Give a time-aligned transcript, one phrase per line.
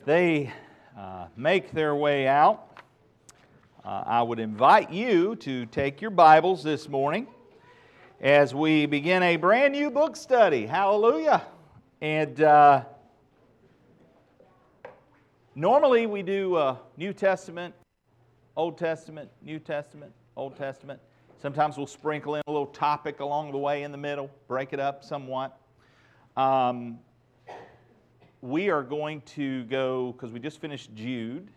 [0.00, 0.52] as they
[0.96, 2.78] uh, make their way out,
[3.84, 7.26] uh, I would invite you to take your Bibles this morning
[8.20, 10.66] as we begin a brand new book study.
[10.66, 11.42] Hallelujah.
[12.00, 12.84] And uh,
[15.54, 17.74] normally we do uh, New Testament,
[18.56, 21.00] Old Testament, New Testament, Old Testament.
[21.40, 24.80] Sometimes we'll sprinkle in a little topic along the way in the middle, break it
[24.80, 25.58] up somewhat.
[26.36, 27.00] Um,
[28.42, 31.48] we are going to go, because we just finished Jude,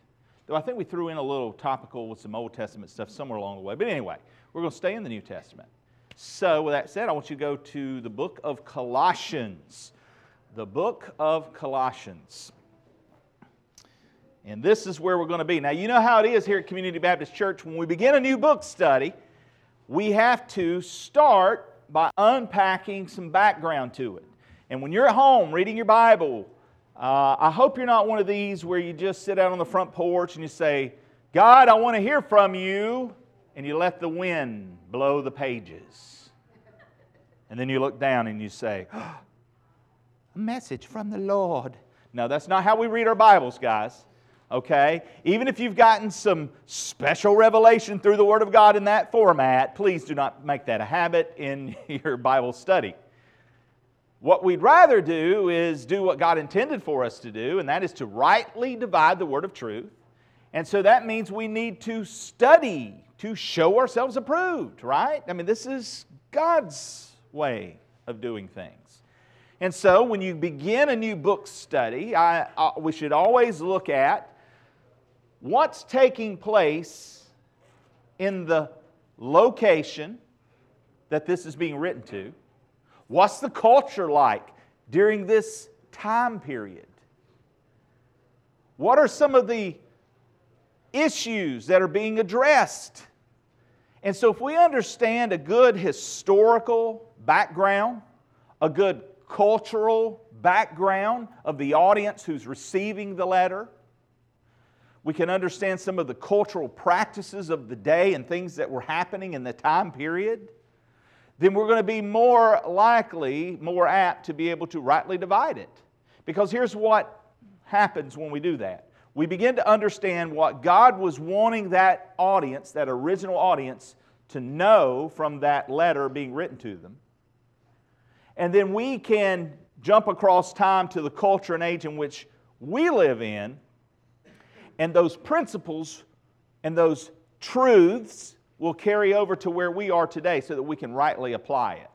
[0.47, 3.37] though I think we threw in a little topical with some Old Testament stuff somewhere
[3.37, 3.75] along the way.
[3.75, 4.17] But anyway,
[4.51, 5.69] we're going to stay in the New Testament.
[6.15, 9.93] So, with that said, I want you to go to the book of Colossians.
[10.55, 12.51] The book of Colossians.
[14.45, 15.59] And this is where we're going to be.
[15.59, 17.63] Now, you know how it is here at Community Baptist Church.
[17.63, 19.13] When we begin a new book study,
[19.87, 24.25] we have to start by unpacking some background to it.
[24.69, 26.47] And when you're at home reading your Bible,
[27.03, 29.65] uh, I hope you're not one of these where you just sit out on the
[29.65, 30.93] front porch and you say,
[31.33, 33.13] God, I want to hear from you,
[33.57, 36.29] and you let the wind blow the pages.
[37.49, 39.19] And then you look down and you say, oh,
[40.33, 41.75] A message from the Lord.
[42.13, 44.05] No, that's not how we read our Bibles, guys.
[44.49, 45.01] Okay?
[45.25, 49.75] Even if you've gotten some special revelation through the Word of God in that format,
[49.75, 52.95] please do not make that a habit in your Bible study.
[54.23, 57.83] What we'd rather do is do what God intended for us to do, and that
[57.83, 59.91] is to rightly divide the word of truth.
[60.53, 65.21] And so that means we need to study to show ourselves approved, right?
[65.27, 69.01] I mean, this is God's way of doing things.
[69.59, 73.89] And so when you begin a new book study, I, I, we should always look
[73.89, 74.33] at
[75.41, 77.25] what's taking place
[78.19, 78.71] in the
[79.17, 80.17] location
[81.09, 82.33] that this is being written to
[83.13, 84.47] What's the culture like
[84.89, 86.87] during this time period?
[88.77, 89.77] What are some of the
[90.91, 93.03] issues that are being addressed?
[94.01, 98.01] And so, if we understand a good historical background,
[98.63, 103.69] a good cultural background of the audience who's receiving the letter,
[105.03, 108.81] we can understand some of the cultural practices of the day and things that were
[108.81, 110.49] happening in the time period
[111.39, 115.57] then we're going to be more likely, more apt to be able to rightly divide
[115.57, 115.69] it.
[116.25, 117.21] Because here's what
[117.65, 122.71] happens when we do that we begin to understand what God was wanting that audience,
[122.71, 123.95] that original audience,
[124.29, 126.97] to know from that letter being written to them.
[128.37, 132.27] And then we can jump across time to the culture and age in which
[132.59, 133.59] we live in,
[134.79, 136.03] and those principles
[136.63, 140.93] and those truths will carry over to where we are today so that we can
[140.93, 141.89] rightly apply it.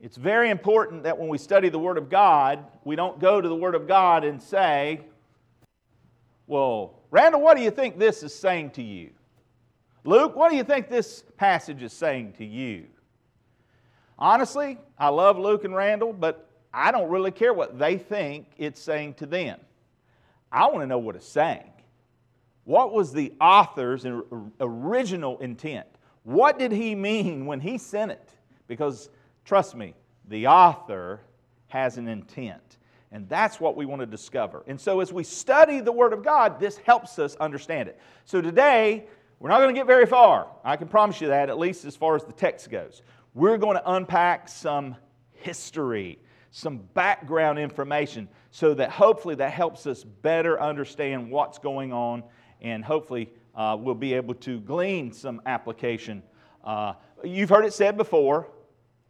[0.00, 3.48] It's very important that when we study the Word of God, we don't go to
[3.48, 5.00] the Word of God and say,
[6.46, 9.10] Well, Randall, what do you think this is saying to you?
[10.04, 12.86] Luke, what do you think this passage is saying to you?
[14.18, 18.80] Honestly, I love Luke and Randall, but I don't really care what they think it's
[18.80, 19.60] saying to them.
[20.50, 21.71] I want to know what it's saying.
[22.64, 24.06] What was the author's
[24.60, 25.86] original intent?
[26.24, 28.30] What did he mean when he sent it?
[28.68, 29.10] Because,
[29.44, 29.94] trust me,
[30.28, 31.20] the author
[31.68, 32.78] has an intent.
[33.10, 34.62] And that's what we want to discover.
[34.66, 37.98] And so, as we study the Word of God, this helps us understand it.
[38.24, 39.06] So, today,
[39.38, 40.46] we're not going to get very far.
[40.64, 43.02] I can promise you that, at least as far as the text goes.
[43.34, 44.96] We're going to unpack some
[45.32, 46.20] history,
[46.52, 52.22] some background information, so that hopefully that helps us better understand what's going on
[52.62, 56.22] and hopefully uh, we'll be able to glean some application.
[56.64, 58.48] Uh, you've heard it said before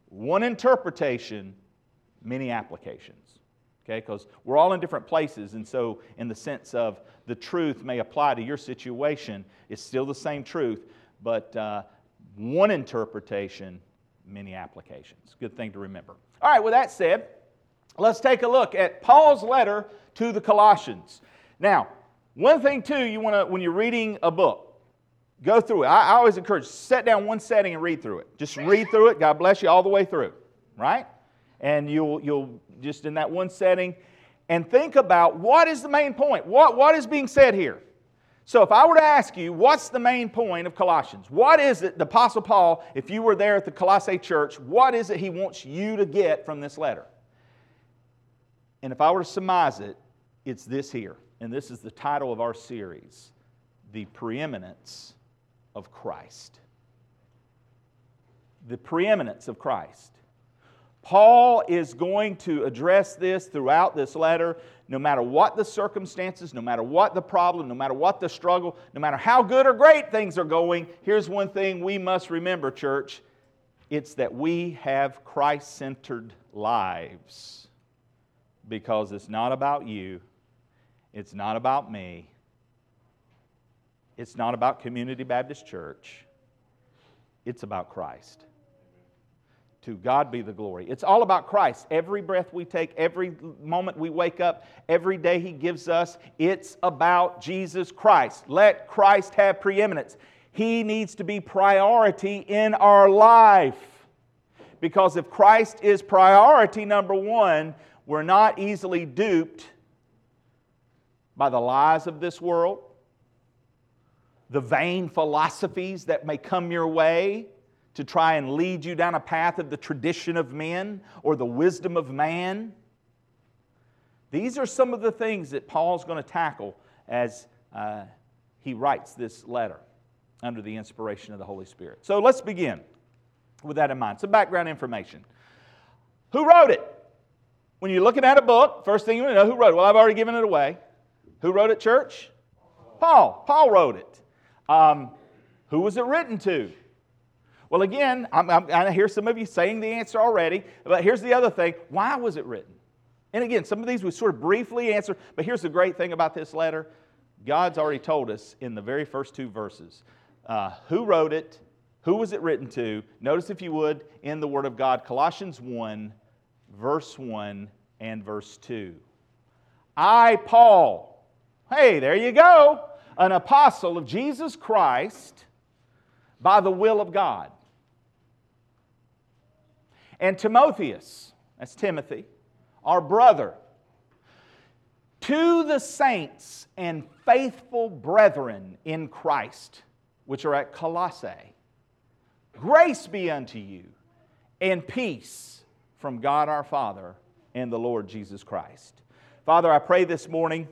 [0.08, 1.54] one interpretation,
[2.22, 3.38] many applications.
[3.84, 7.82] Okay, because we're all in different places, and so in the sense of the truth
[7.82, 10.86] may apply to your situation, it's still the same truth,
[11.22, 11.82] but uh,
[12.36, 13.80] one interpretation,
[14.24, 15.34] many applications.
[15.40, 16.14] Good thing to remember.
[16.40, 17.26] All right, with that said,
[17.98, 21.20] let's take a look at Paul's letter to the Colossians.
[21.58, 21.88] Now,
[22.34, 24.80] one thing, too, you want to, when you're reading a book,
[25.42, 25.86] go through it.
[25.86, 28.38] I, I always encourage, set down one setting and read through it.
[28.38, 29.20] Just read through it.
[29.20, 30.32] God bless you all the way through,
[30.76, 31.06] right?
[31.60, 33.94] And you'll, you'll just in that one setting
[34.48, 36.46] and think about what is the main point?
[36.46, 37.82] What, what is being said here?
[38.44, 41.30] So, if I were to ask you, what's the main point of Colossians?
[41.30, 44.96] What is it, the Apostle Paul, if you were there at the Colossae church, what
[44.96, 47.06] is it he wants you to get from this letter?
[48.82, 49.96] And if I were to surmise it,
[50.44, 53.32] it's this here and this is the title of our series
[53.92, 55.14] The Preeminence
[55.74, 56.60] of Christ.
[58.68, 60.12] The preeminence of Christ.
[61.02, 64.56] Paul is going to address this throughout this letter,
[64.86, 68.76] no matter what the circumstances, no matter what the problem, no matter what the struggle,
[68.94, 70.86] no matter how good or great things are going.
[71.02, 73.20] Here's one thing we must remember, church
[73.90, 77.66] it's that we have Christ centered lives
[78.68, 80.20] because it's not about you,
[81.12, 82.28] it's not about me,
[84.16, 86.24] it's not about Community Baptist Church,
[87.44, 88.44] it's about Christ.
[89.82, 90.86] To God be the glory.
[90.88, 91.88] It's all about Christ.
[91.90, 96.76] Every breath we take, every moment we wake up, every day He gives us, it's
[96.84, 98.44] about Jesus Christ.
[98.48, 100.16] Let Christ have preeminence.
[100.52, 104.06] He needs to be priority in our life.
[104.80, 107.74] Because if Christ is priority number one,
[108.06, 109.66] we're not easily duped
[111.36, 112.82] by the lies of this world,
[114.50, 117.46] the vain philosophies that may come your way
[117.94, 121.46] to try and lead you down a path of the tradition of men or the
[121.46, 122.72] wisdom of man.
[124.30, 126.76] These are some of the things that Paul's going to tackle
[127.08, 128.04] as uh,
[128.60, 129.80] he writes this letter
[130.42, 131.98] under the inspiration of the Holy Spirit.
[132.04, 132.80] So let's begin
[133.62, 134.20] with that in mind.
[134.20, 135.24] Some background information.
[136.32, 136.82] Who wrote it?
[137.78, 139.76] When you're looking at a book, first thing you want to know who wrote it.
[139.76, 140.78] Well, I've already given it away.
[141.42, 142.30] Who wrote it, church?
[143.00, 143.44] Paul.
[143.46, 144.20] Paul wrote it.
[144.68, 145.10] Um,
[145.68, 146.72] who was it written to?
[147.68, 151.20] Well, again, I'm, I'm, i hear some of you saying the answer already, but here's
[151.20, 152.72] the other thing why was it written?
[153.32, 156.12] And again, some of these we sort of briefly answer, but here's the great thing
[156.12, 156.88] about this letter
[157.44, 160.04] God's already told us in the very first two verses
[160.46, 161.58] uh, who wrote it,
[162.02, 163.02] who was it written to.
[163.20, 166.12] Notice, if you would, in the Word of God, Colossians 1,
[166.78, 167.68] verse 1
[168.00, 168.94] and verse 2.
[169.96, 171.11] I, Paul,
[171.72, 172.84] hey, there you go,
[173.16, 175.44] an apostle of Jesus Christ
[176.40, 177.50] by the will of God
[180.22, 182.24] and Timotheus, that's Timothy,
[182.84, 183.54] our brother,
[185.22, 189.82] to the saints and faithful brethren in Christ,
[190.26, 191.54] which are at Colossae,
[192.56, 193.82] grace be unto you
[194.60, 195.64] and peace
[195.98, 197.16] from God our Father
[197.54, 199.02] and the Lord Jesus Christ.
[199.44, 200.68] Father, I pray this morning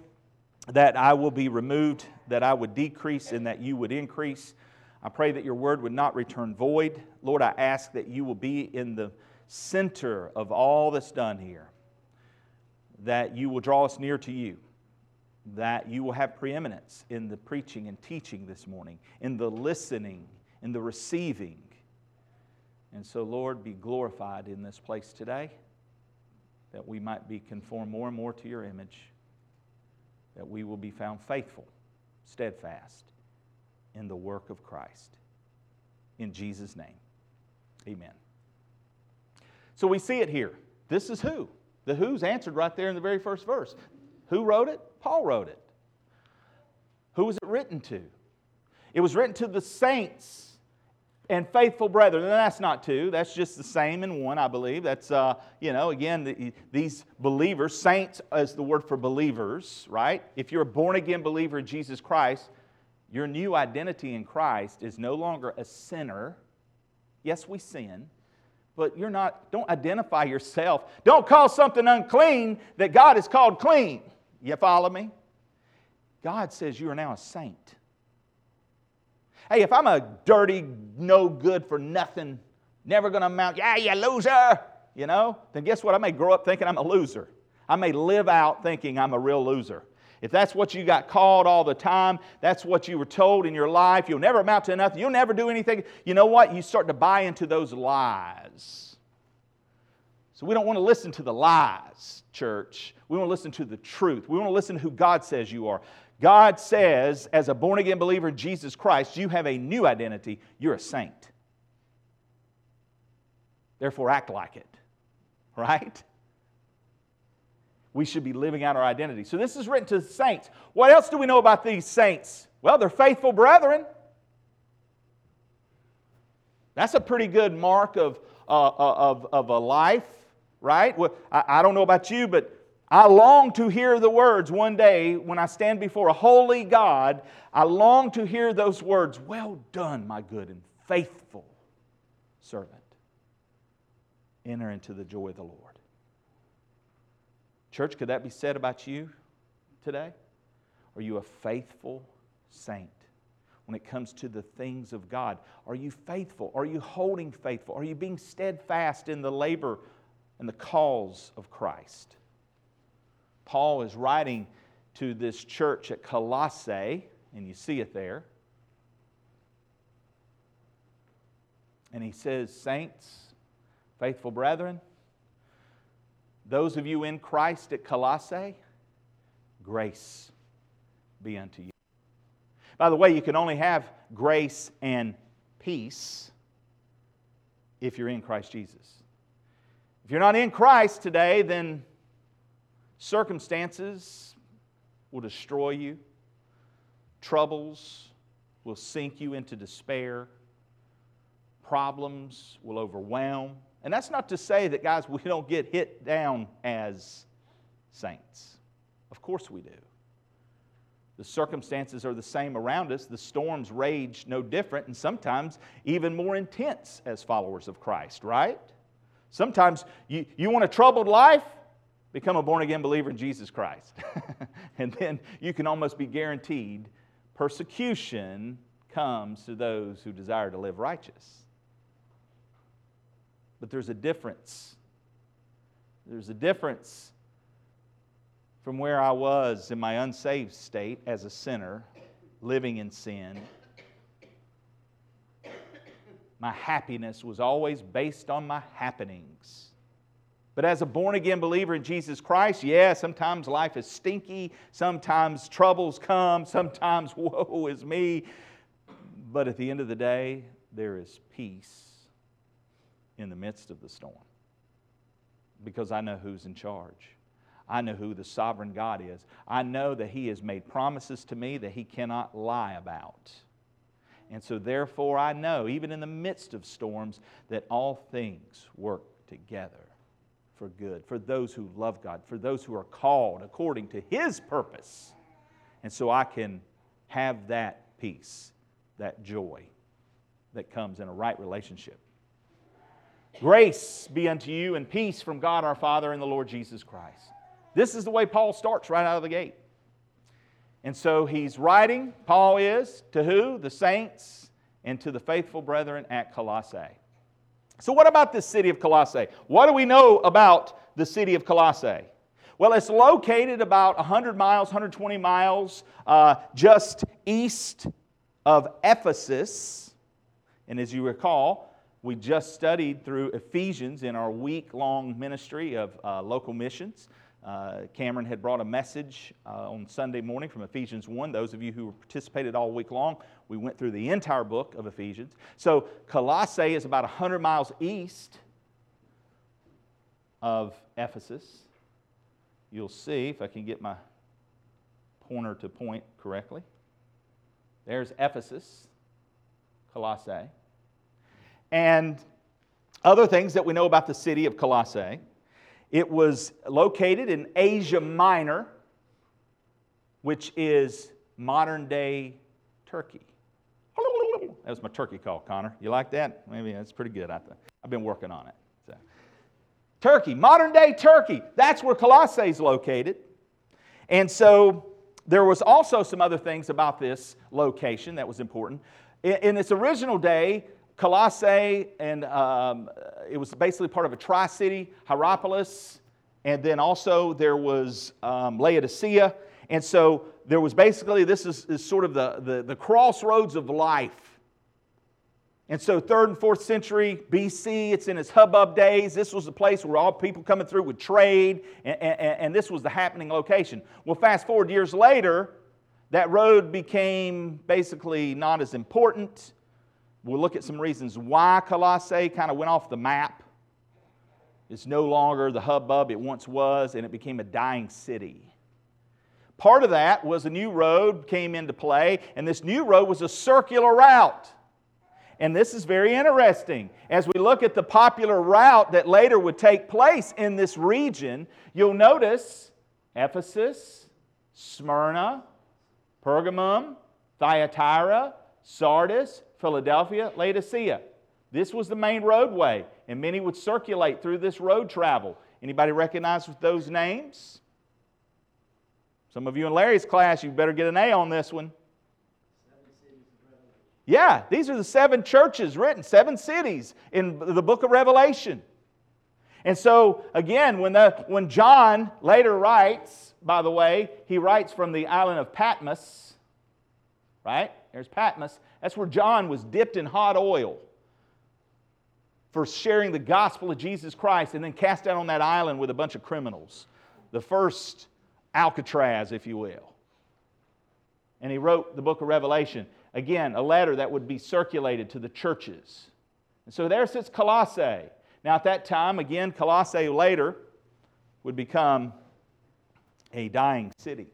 [0.73, 4.55] that I will be removed, that I would decrease, and that you would increase.
[5.03, 7.03] I pray that your word would not return void.
[7.23, 9.11] Lord, I ask that you will be in the
[9.47, 11.69] center of all that's done here,
[13.01, 14.59] that you will draw us near to you,
[15.55, 20.29] that you will have preeminence in the preaching and teaching this morning, in the listening,
[20.63, 21.59] in the receiving.
[22.93, 25.51] And so, Lord, be glorified in this place today,
[26.73, 28.99] that we might be conformed more and more to your image,
[30.41, 31.67] that we will be found faithful,
[32.25, 33.05] steadfast
[33.95, 35.11] in the work of Christ.
[36.19, 36.97] In Jesus' name,
[37.87, 38.15] amen.
[39.75, 40.55] So we see it here.
[40.89, 41.51] This is who.
[41.85, 43.75] The who's answered right there in the very first verse.
[44.29, 44.81] Who wrote it?
[45.01, 45.59] Paul wrote it.
[47.17, 48.01] Who was it written to?
[48.95, 50.50] It was written to the saints
[51.31, 52.25] and faithful brethren.
[52.25, 54.83] And that's not two, that's just the same in one, I believe.
[54.83, 60.23] That's, uh, you know, again, the, these believers, saints is the word for believers, right?
[60.37, 62.51] If you're a born again believer in Jesus Christ,
[63.11, 66.37] your new identity in Christ is no longer a sinner.
[67.23, 68.07] Yes, we sin
[68.81, 70.85] but you're not, don't identify yourself.
[71.05, 74.01] Don't call something unclean that God has called clean.
[74.41, 75.11] You follow me?
[76.23, 77.75] God says you are now a saint.
[79.51, 80.65] Hey, if I'm a dirty,
[80.97, 82.39] no good for nothing,
[82.85, 84.61] never going to amount, yeah, you loser,
[84.95, 85.95] you know, then guess what?
[85.95, 87.29] I may grow up thinking I'm a loser.
[87.69, 89.83] I may live out thinking I'm a real loser.
[90.23, 93.55] If that's what you got called all the time, that's what you were told in
[93.55, 95.83] your life, you'll never amount to nothing, you'll never do anything.
[96.05, 96.55] You know what?
[96.55, 98.97] You start to buy into those lies.
[100.35, 102.95] So we don't want to listen to the lies, church.
[103.09, 104.29] We want to listen to the truth.
[104.29, 105.81] We want to listen to who God says you are.
[106.21, 110.41] God says, as a born again believer in Jesus Christ, you have a new identity.
[110.59, 111.13] You're a saint.
[113.79, 114.77] Therefore, act like it,
[115.57, 116.03] right?
[117.93, 119.25] we should be living out our identity.
[119.25, 120.49] So this is written to the saints.
[120.73, 122.47] What else do we know about these saints?
[122.63, 123.85] Well, they're faithful brethren.
[126.75, 130.07] That's a pretty good mark of, uh, uh, of, of a life,
[130.61, 130.97] right?
[130.97, 132.60] Well, I, I don't know about you, but
[132.91, 137.23] I long to hear the words one day when I stand before a holy God.
[137.53, 141.45] I long to hear those words, Well done, my good and faithful
[142.41, 142.75] servant.
[144.45, 145.79] Enter into the joy of the Lord.
[147.71, 149.09] Church, could that be said about you
[149.85, 150.13] today?
[150.97, 152.03] Are you a faithful
[152.51, 152.91] saint
[153.67, 155.39] when it comes to the things of God?
[155.69, 156.51] Are you faithful?
[156.57, 157.77] Are you holding faithful?
[157.77, 159.79] Are you being steadfast in the labor
[160.41, 162.17] and the cause of Christ.
[163.51, 164.47] Paul is writing
[164.95, 167.05] to this church at Colossae,
[167.35, 168.23] and you see it there.
[171.93, 173.23] And he says, Saints,
[173.99, 174.81] faithful brethren,
[176.47, 178.55] those of you in Christ at Colossae,
[179.65, 180.31] grace
[181.21, 181.71] be unto you.
[182.79, 185.17] By the way, you can only have grace and
[185.59, 186.31] peace
[187.81, 189.03] if you're in Christ Jesus.
[190.05, 191.83] If you're not in Christ today, then
[193.01, 194.37] circumstances
[195.11, 195.99] will destroy you,
[197.21, 198.11] troubles
[198.63, 200.29] will sink you into despair,
[201.63, 203.57] problems will overwhelm.
[203.83, 207.25] And that's not to say that, guys, we don't get hit down as
[207.91, 208.59] saints.
[209.11, 209.71] Of course we do.
[211.17, 213.07] The circumstances are the same around us.
[213.07, 218.59] The storms rage no different, and sometimes even more intense as followers of Christ, right?
[219.31, 221.45] Sometimes you, you want a troubled life?
[222.13, 223.95] Become a born again believer in Jesus Christ.
[224.79, 226.89] and then you can almost be guaranteed
[227.41, 228.59] persecution
[228.93, 231.45] comes to those who desire to live righteous.
[233.61, 234.77] But there's a difference.
[236.07, 237.13] There's a difference
[238.63, 241.83] from where I was in my unsaved state as a sinner,
[242.43, 243.41] living in sin.
[246.41, 249.70] My happiness was always based on my happenings.
[250.55, 255.49] But as a born again believer in Jesus Christ, yeah, sometimes life is stinky, sometimes
[255.49, 258.25] troubles come, sometimes woe is me.
[259.33, 261.91] But at the end of the day, there is peace
[263.17, 264.15] in the midst of the storm
[265.63, 267.17] because I know who's in charge.
[267.69, 269.25] I know who the sovereign God is.
[269.47, 273.31] I know that He has made promises to me that He cannot lie about.
[274.33, 279.03] And so, therefore, I know, even in the midst of storms, that all things work
[279.29, 279.90] together
[280.61, 284.41] for good, for those who love God, for those who are called according to His
[284.41, 285.11] purpose.
[285.83, 286.61] And so I can
[287.09, 288.53] have that peace,
[288.99, 289.63] that joy
[290.53, 291.99] that comes in a right relationship.
[293.41, 297.25] Grace be unto you and peace from God our Father and the Lord Jesus Christ.
[297.75, 299.55] This is the way Paul starts right out of the gate.
[300.85, 303.57] And so he's writing, Paul is, to who?
[303.57, 304.51] The saints
[304.85, 306.99] and to the faithful brethren at Colossae.
[307.81, 309.27] So, what about this city of Colossae?
[309.47, 312.05] What do we know about the city of Colossae?
[312.59, 317.87] Well, it's located about 100 miles, 120 miles uh, just east
[318.45, 319.95] of Ephesus.
[320.69, 325.99] And as you recall, we just studied through Ephesians in our week long ministry of
[326.05, 327.09] uh, local missions.
[327.45, 331.33] Uh, Cameron had brought a message uh, on Sunday morning from Ephesians 1.
[331.33, 333.17] Those of you who participated all week long,
[333.49, 335.33] we went through the entire book of Ephesians.
[335.57, 338.39] So, Colossae is about 100 miles east
[340.43, 341.63] of Ephesus.
[342.71, 343.95] You'll see if I can get my
[345.21, 346.63] pointer to point correctly.
[347.87, 348.87] There's Ephesus,
[349.95, 350.49] Colossae.
[351.73, 352.19] And
[353.03, 355.21] other things that we know about the city of Colossae
[355.91, 358.67] it was located in Asia Minor,
[360.23, 362.37] which is modern day
[362.87, 363.23] Turkey.
[364.65, 365.75] That was my turkey call, Connor.
[365.81, 366.47] You like that?
[366.49, 367.31] Maybe that's pretty good.
[367.31, 367.43] I've
[367.89, 368.55] been working on it.
[368.87, 368.95] So.
[370.01, 371.43] Turkey, modern day Turkey.
[371.57, 373.17] That's where Colossae is located.
[374.09, 374.93] And so
[375.27, 378.81] there was also some other things about this location that was important.
[379.25, 380.67] In its original day,
[381.01, 382.91] Colossae, and um,
[383.31, 386.01] it was basically part of a tri city, Hierapolis,
[386.45, 389.35] and then also there was um, Laodicea.
[389.71, 393.71] And so there was basically, this is, is sort of the, the, the, crossroads of
[393.71, 394.39] life.
[395.71, 399.15] And so, third and fourth century BC, it's in its hubbub days.
[399.15, 402.71] This was the place where all people coming through would trade, and, and, and this
[402.71, 403.81] was the happening location.
[404.05, 405.55] Well, fast forward years later,
[406.11, 409.55] that road became basically not as important.
[410.23, 413.43] We'll look at some reasons why Colossae kind of went off the map.
[414.69, 418.47] It's no longer the hubbub it once was, and it became a dying city.
[419.57, 423.23] Part of that was a new road came into play, and this new road was
[423.23, 424.49] a circular route.
[425.41, 426.91] And this is very interesting.
[427.09, 431.47] As we look at the popular route that later would take place in this region,
[431.73, 432.71] you'll notice
[433.17, 434.07] Ephesus,
[434.53, 435.45] Smyrna,
[436.25, 436.97] Pergamum,
[437.39, 441.01] Thyatira, Sardis, Philadelphia, Laodicea.
[441.53, 445.37] This was the main roadway, and many would circulate through this road travel.
[445.63, 447.61] Anybody recognize those names?
[449.33, 451.73] Some of you in Larry's class, you better get an A on this one.
[454.07, 458.63] Yeah, these are the seven churches written, seven cities in the book of Revelation.
[459.65, 464.93] And so, again, when, the, when John later writes, by the way, he writes from
[464.93, 466.35] the island of Patmos,
[467.45, 467.71] right?
[467.93, 468.59] There's Patmos.
[468.81, 470.79] That's where John was dipped in hot oil
[472.53, 475.91] for sharing the gospel of Jesus Christ and then cast out on that island with
[475.91, 476.87] a bunch of criminals.
[477.31, 478.09] The first
[478.55, 479.93] Alcatraz, if you will.
[481.41, 482.87] And he wrote the book of Revelation.
[483.15, 486.11] Again, a letter that would be circulated to the churches.
[486.67, 488.09] And so there sits Colossae.
[488.45, 490.57] Now, at that time, again, Colossae later
[491.43, 492.13] would become
[493.33, 494.27] a dying city.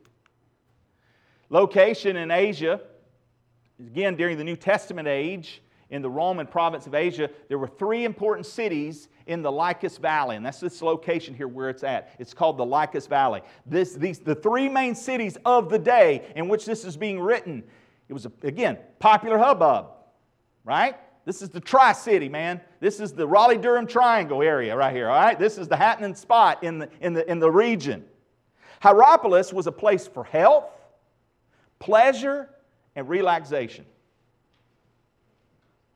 [1.49, 2.81] Location in Asia,
[3.81, 8.05] again, during the New Testament age, in the Roman province of Asia, there were three
[8.05, 12.11] important cities in the Lycus Valley, and that's this location here where it's at.
[12.19, 13.43] It's called the Lycus Valley.
[13.67, 17.63] This, these, the three main cities of the day in which this is being written.
[18.09, 19.91] It was, again, popular hubbub,
[20.65, 20.97] right?
[21.25, 22.61] This is the Tri City, man.
[22.81, 25.39] This is the Raleigh Durham Triangle area right here, all right?
[25.39, 28.05] This is the happening spot in the, in the, in the region.
[28.81, 30.71] Hierapolis was a place for health,
[31.79, 32.49] pleasure,
[32.97, 33.85] and relaxation.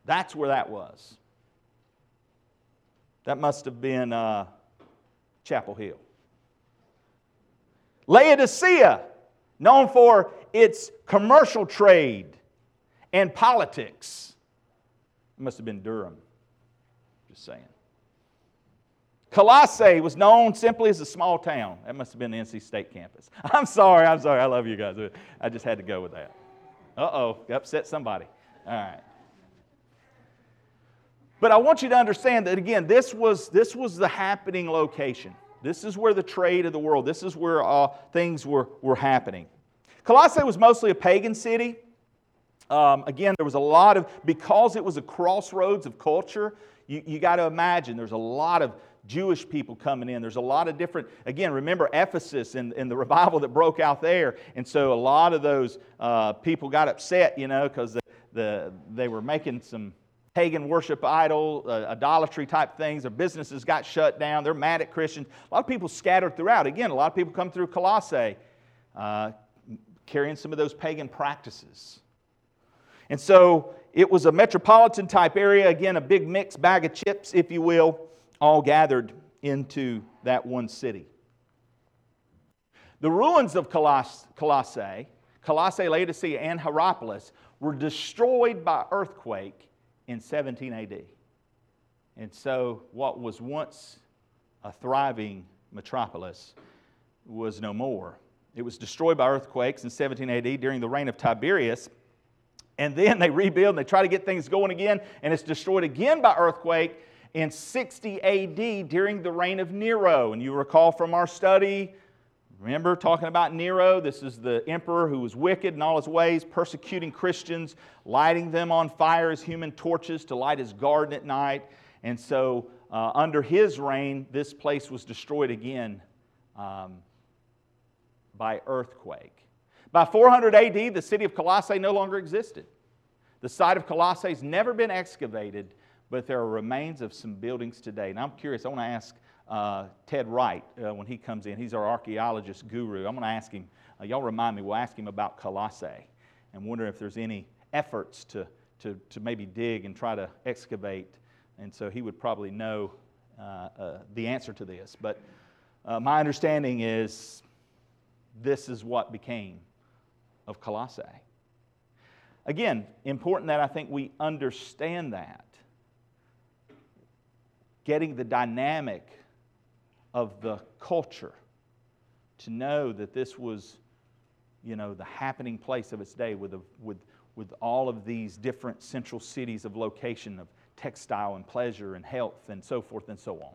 [0.04, 1.16] That's where that was.
[3.24, 4.46] That must have been uh,
[5.44, 5.98] Chapel Hill.
[8.06, 9.00] Laodicea,
[9.58, 12.36] known for its commercial trade
[13.12, 14.34] and politics.
[15.38, 16.16] It must have been Durham.
[17.30, 17.64] Just saying.
[19.30, 21.78] Colossae was known simply as a small town.
[21.86, 23.30] That must have been the NC State campus.
[23.52, 24.40] I'm sorry, I'm sorry.
[24.40, 24.96] I love you guys.
[25.40, 26.32] I just had to go with that.
[27.00, 28.26] Uh oh, upset somebody.
[28.66, 29.00] All right.
[31.40, 35.34] But I want you to understand that again, this was, this was the happening location.
[35.62, 38.96] This is where the trade of the world, this is where uh, things were, were
[38.96, 39.46] happening.
[40.04, 41.76] Colossae was mostly a pagan city.
[42.68, 46.54] Um, again, there was a lot of, because it was a crossroads of culture,
[46.86, 48.74] you, you got to imagine there's a lot of
[49.06, 50.22] Jewish people coming in.
[50.22, 54.00] There's a lot of different, again, remember Ephesus and, and the revival that broke out
[54.02, 54.36] there.
[54.54, 58.00] And so a lot of those uh, people got upset, you know, because the,
[58.32, 59.92] the, they were making some
[60.34, 63.02] pagan worship idol, uh, idolatry type things.
[63.02, 64.44] Their businesses got shut down.
[64.44, 65.26] They're mad at Christians.
[65.50, 66.66] A lot of people scattered throughout.
[66.66, 68.36] Again, a lot of people come through Colossae
[68.94, 69.32] uh,
[70.06, 72.00] carrying some of those pagan practices.
[73.08, 77.32] And so it was a metropolitan type area, again, a big mixed bag of chips,
[77.34, 78.09] if you will,
[78.40, 81.06] all gathered into that one city.
[83.00, 85.08] The ruins of Colossae,
[85.42, 89.68] Colossae, Laodicea, and Hierapolis were destroyed by earthquake
[90.06, 91.02] in 17 AD.
[92.16, 93.98] And so what was once
[94.64, 96.54] a thriving metropolis
[97.24, 98.18] was no more.
[98.54, 101.88] It was destroyed by earthquakes in 17 AD during the reign of Tiberius
[102.80, 105.84] and then they rebuild and they try to get things going again, and it's destroyed
[105.84, 106.96] again by earthquake
[107.34, 110.32] in 60 AD during the reign of Nero.
[110.32, 111.94] And you recall from our study,
[112.58, 114.00] remember talking about Nero?
[114.00, 118.72] This is the emperor who was wicked in all his ways, persecuting Christians, lighting them
[118.72, 121.64] on fire as human torches to light his garden at night.
[122.02, 126.02] And so, uh, under his reign, this place was destroyed again
[126.56, 126.96] um,
[128.36, 129.36] by earthquake.
[129.92, 132.66] By 400 AD, the city of Colossae no longer existed.
[133.40, 135.74] The site of Colossae has never been excavated,
[136.10, 138.10] but there are remains of some buildings today.
[138.10, 139.14] And I'm curious, I want to ask
[139.48, 141.56] uh, Ted Wright uh, when he comes in.
[141.56, 143.06] He's our archaeologist guru.
[143.06, 143.66] I'm going to ask him,
[144.00, 146.08] uh, y'all remind me, we'll ask him about Colossae
[146.52, 148.46] and wonder if there's any efforts to,
[148.80, 151.14] to, to maybe dig and try to excavate.
[151.58, 152.92] And so he would probably know
[153.38, 154.96] uh, uh, the answer to this.
[155.00, 155.20] But
[155.84, 157.42] uh, my understanding is
[158.42, 159.60] this is what became
[160.46, 161.02] of Colossae.
[162.46, 165.44] Again, important that I think we understand that.
[167.90, 169.04] Getting the dynamic
[170.14, 171.32] of the culture
[172.38, 173.78] to know that this was,
[174.62, 176.98] you know, the happening place of its day with, a, with,
[177.34, 182.48] with all of these different central cities of location of textile and pleasure and health
[182.48, 183.54] and so forth and so on.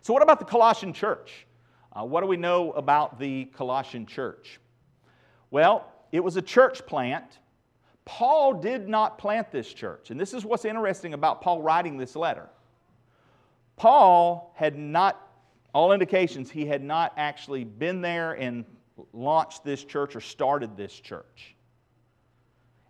[0.00, 1.46] So, what about the Colossian church?
[1.92, 4.58] Uh, what do we know about the Colossian church?
[5.50, 7.40] Well, it was a church plant.
[8.06, 10.10] Paul did not plant this church.
[10.10, 12.48] And this is what's interesting about Paul writing this letter.
[13.82, 15.28] Paul had not,
[15.74, 18.64] all indications, he had not actually been there and
[19.12, 21.56] launched this church or started this church.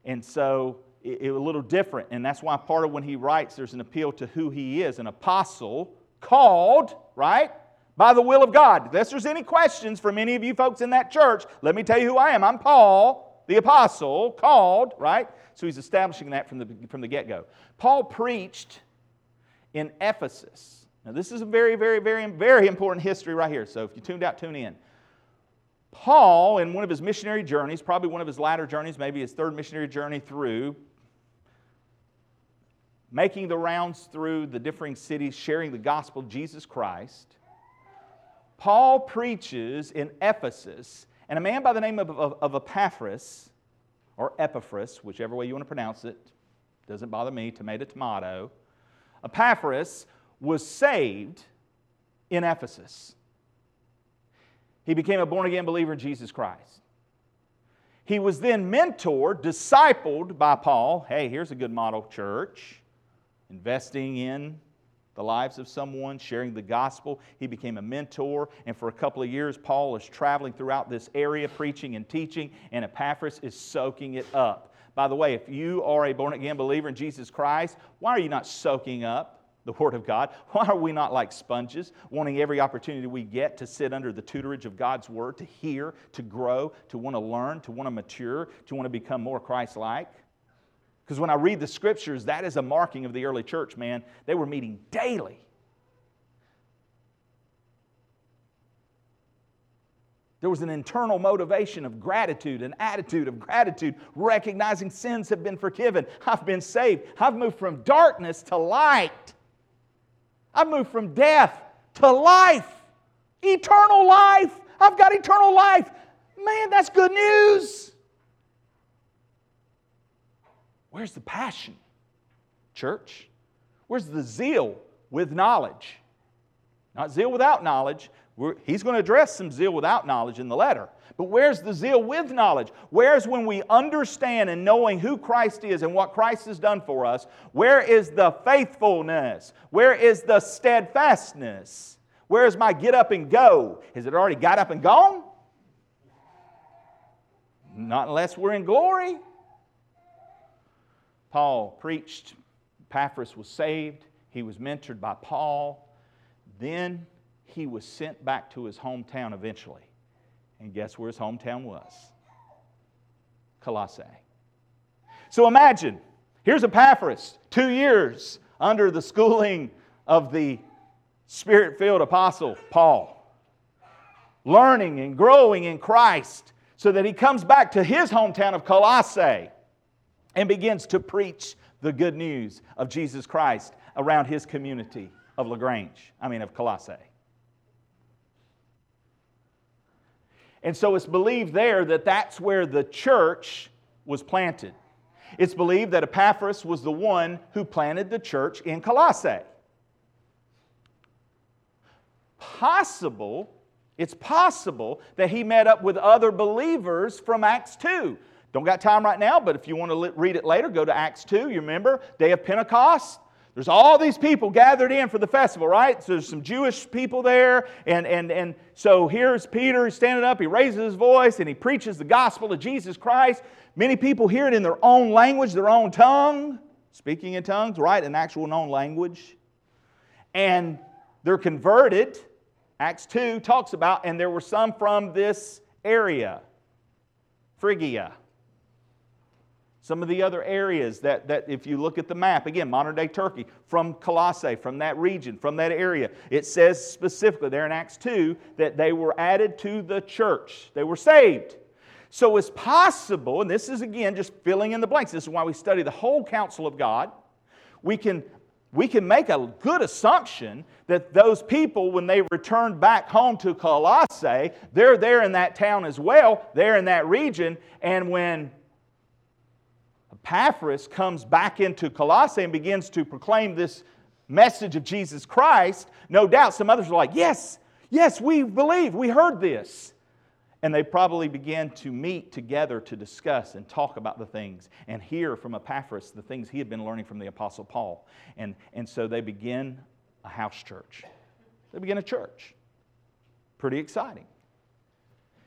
[0.05, 2.09] And so it, it was a little different.
[2.11, 4.98] And that's why part of when he writes, there's an appeal to who he is
[4.98, 7.50] an apostle called, right?
[7.96, 8.94] by the will of God.
[8.94, 11.98] If there's any questions from any of you folks in that church, let me tell
[11.98, 12.44] you who I am.
[12.44, 15.26] I'm Paul, the apostle, called, right?
[15.55, 17.46] So he's establishing that from the, from the get go.
[17.78, 18.81] Paul preached
[19.72, 20.82] in Ephesus.
[21.04, 23.66] Now, this is a very, very, very, very important history right here.
[23.66, 24.76] So if you tuned out, tune in.
[25.90, 29.32] Paul, in one of his missionary journeys, probably one of his latter journeys, maybe his
[29.32, 30.74] third missionary journey through,
[33.10, 37.36] making the rounds through the differing cities, sharing the gospel of Jesus Christ,
[38.56, 43.50] Paul preaches in Ephesus, and a man by the name of, of, of Epaphras,
[44.16, 46.30] or Epaphras, whichever way you want to pronounce it,
[46.86, 48.50] doesn't bother me, tomato, tomato.
[49.24, 50.06] Epaphras
[50.42, 51.42] was saved
[52.28, 53.14] in Ephesus.
[54.85, 56.81] He became a born again believer in Jesus Christ.
[58.05, 61.07] He was then mentored, discipled by Paul.
[61.09, 62.83] Hey, here's a good model church.
[63.48, 64.59] Investing in
[65.14, 67.20] the lives of someone, sharing the gospel.
[67.38, 71.11] He became a mentor, and for a couple of years, Paul is traveling throughout this
[71.14, 74.74] area, preaching and teaching, and Epaphras is soaking it up.
[74.94, 78.18] By the way, if you are a born again believer in Jesus Christ, why are
[78.18, 80.31] you not soaking up the Word of God?
[80.48, 84.22] Why are we not like sponges, wanting every opportunity we get to sit under the
[84.22, 87.90] tutorage of God's Word, to hear, to grow, to want to learn, to want to
[87.90, 90.12] mature, to want to become more Christ like?
[91.05, 94.03] Because when I read the scriptures, that is a marking of the early church, man.
[94.27, 95.38] They were meeting daily.
[100.42, 105.57] There was an internal motivation of gratitude, an attitude of gratitude, recognizing sins have been
[105.57, 106.05] forgiven.
[106.27, 107.03] I've been saved.
[107.18, 109.35] I've moved from darkness to light.
[110.54, 111.60] I've moved from death
[111.94, 112.68] to life,
[113.42, 114.52] eternal life.
[114.80, 115.88] I've got eternal life.
[116.42, 117.92] Man, that's good news.
[120.90, 121.76] Where's the passion,
[122.74, 123.28] church?
[123.86, 124.76] Where's the zeal
[125.10, 125.96] with knowledge?
[126.94, 128.10] Not zeal without knowledge.
[128.36, 130.88] We're, he's going to address some zeal without knowledge in the letter.
[131.16, 132.68] But where's the zeal with knowledge?
[132.90, 137.04] Where's when we understand and knowing who Christ is and what Christ has done for
[137.04, 137.26] us?
[137.52, 139.52] Where is the faithfulness?
[139.70, 141.98] Where is the steadfastness?
[142.28, 143.82] Where is my get up and go?
[143.94, 145.22] Has it already got up and gone?
[147.76, 149.18] Not unless we're in glory.
[151.30, 152.34] Paul preached,
[152.90, 155.88] Epaphras was saved, he was mentored by Paul.
[156.58, 157.06] Then
[157.44, 159.82] he was sent back to his hometown eventually.
[160.62, 161.92] And guess where his hometown was?
[163.61, 164.05] Colossae.
[165.29, 165.98] So imagine,
[166.44, 169.72] here's Epaphras, two years under the schooling
[170.07, 170.61] of the
[171.27, 173.35] spirit filled apostle Paul,
[174.44, 179.51] learning and growing in Christ so that he comes back to his hometown of Colossae
[180.37, 186.12] and begins to preach the good news of Jesus Christ around his community of LaGrange,
[186.20, 186.92] I mean, of Colossae.
[190.62, 193.70] And so it's believed there that that's where the church
[194.05, 194.75] was planted.
[195.38, 199.38] It's believed that Epaphras was the one who planted the church in Colossae.
[202.38, 203.51] Possible,
[203.96, 208.16] it's possible that he met up with other believers from Acts 2.
[208.53, 210.94] Don't got time right now, but if you want to read it later, go to
[210.94, 211.48] Acts 2.
[211.48, 213.18] You remember, day of Pentecost?
[213.54, 216.02] There's all these people gathered in for the festival, right?
[216.02, 217.68] So there's some Jewish people there.
[217.86, 220.40] And, and, and so here's Peter standing up.
[220.40, 223.42] He raises his voice and he preaches the gospel of Jesus Christ.
[223.76, 226.60] Many people hear it in their own language, their own tongue,
[226.92, 228.02] speaking in tongues, right?
[228.02, 229.36] An actual known language.
[230.32, 230.78] And
[231.22, 232.18] they're converted.
[232.80, 236.40] Acts 2 talks about, and there were some from this area,
[237.58, 238.14] Phrygia
[239.85, 242.95] some of the other areas that, that, if you look at the map, again, modern
[242.95, 247.73] day Turkey, from Colossae, from that region, from that area, it says specifically there in
[247.73, 250.71] Acts 2 that they were added to the church.
[250.75, 251.57] They were saved.
[252.11, 255.11] So it's possible, and this is again just filling in the blanks.
[255.11, 257.11] This is why we study the whole counsel of God.
[257.83, 258.23] We can,
[258.73, 263.53] we can make a good assumption that those people, when they return back home to
[263.53, 268.53] Colossae, they're there in that town as well, they're in that region, and when
[270.24, 273.82] Epaphras comes back into Colossae and begins to proclaim this
[274.28, 277.58] message of Jesus Christ, no doubt some others are like, Yes,
[277.90, 279.92] yes, we believe, we heard this.
[280.64, 285.02] And they probably began to meet together to discuss and talk about the things and
[285.02, 288.06] hear from Epaphras the things he had been learning from the Apostle Paul.
[288.37, 289.80] And, and so they begin
[290.24, 291.02] a house church.
[291.72, 292.54] They begin a church.
[293.58, 294.26] Pretty exciting.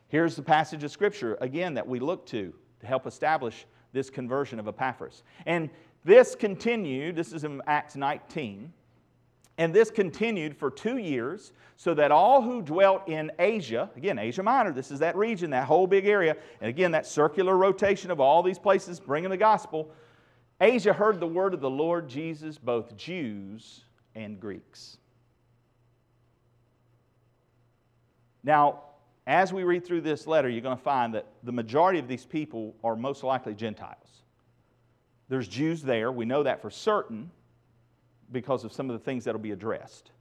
[0.10, 4.60] Here's the passage of Scripture, again, that we look to to help establish this conversion
[4.60, 5.24] of Epaphras.
[5.48, 5.72] And
[6.04, 8.72] this continued, this is in Acts 19,
[9.58, 14.44] and this continued for two years, so that all who dwelt in Asia, again, Asia
[14.44, 18.20] Minor, this is that region, that whole big area, and again, that circular rotation of
[18.20, 19.90] all these places bringing the gospel,
[20.60, 24.98] Asia heard the word of the Lord Jesus, both Jews and Greeks.
[28.44, 28.82] Now,
[29.28, 32.26] as we read through this letter, you're going to find that the majority of these
[32.26, 34.22] people are most likely Gentiles.
[35.30, 36.12] There's Jews there.
[36.12, 37.32] We know that for certain
[38.32, 40.12] because of some of the things that will be addressed.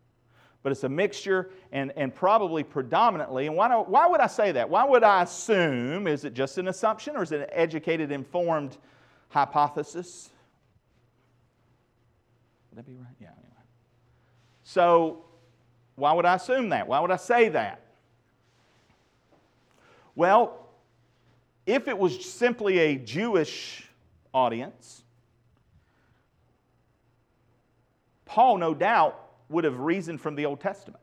[0.62, 3.46] But it's a mixture and, and probably predominantly.
[3.46, 4.70] And why, do, why would I say that?
[4.70, 6.06] Why would I assume?
[6.06, 8.78] Is it just an assumption or is it an educated, informed
[9.28, 10.30] hypothesis?
[12.70, 13.14] Would that be right?
[13.20, 13.50] Yeah, anyway.
[14.64, 15.26] So,
[15.96, 16.88] why would I assume that?
[16.88, 17.83] Why would I say that?
[20.14, 20.68] Well,
[21.66, 23.88] if it was simply a Jewish
[24.33, 25.03] audience,
[28.24, 31.03] Paul, no doubt, would have reasoned from the Old Testament.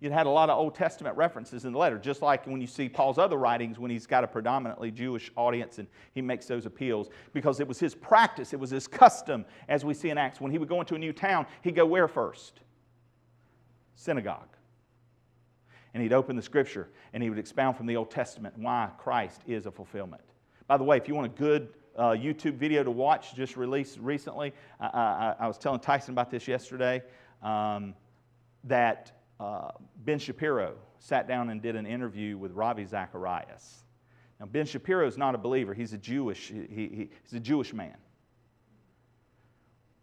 [0.00, 2.66] You'd had a lot of Old Testament references in the letter, just like when you
[2.66, 6.64] see Paul's other writings when he's got a predominantly Jewish audience and he makes those
[6.64, 10.40] appeals, because it was his practice, it was his custom, as we see in Acts.
[10.40, 12.60] When he would go into a new town, he'd go where first?
[13.94, 14.48] Synagogue
[15.94, 19.42] and he'd open the scripture and he would expound from the Old Testament why Christ
[19.46, 20.22] is a fulfillment.
[20.66, 23.98] By the way, if you want a good uh, YouTube video to watch, just released
[23.98, 27.02] recently, I, I, I was telling Tyson about this yesterday,
[27.42, 27.94] um,
[28.64, 29.70] that uh,
[30.04, 33.84] Ben Shapiro sat down and did an interview with Ravi Zacharias.
[34.38, 37.72] Now, Ben Shapiro is not a believer, he's a Jewish, he, he, he's a Jewish
[37.72, 37.96] man.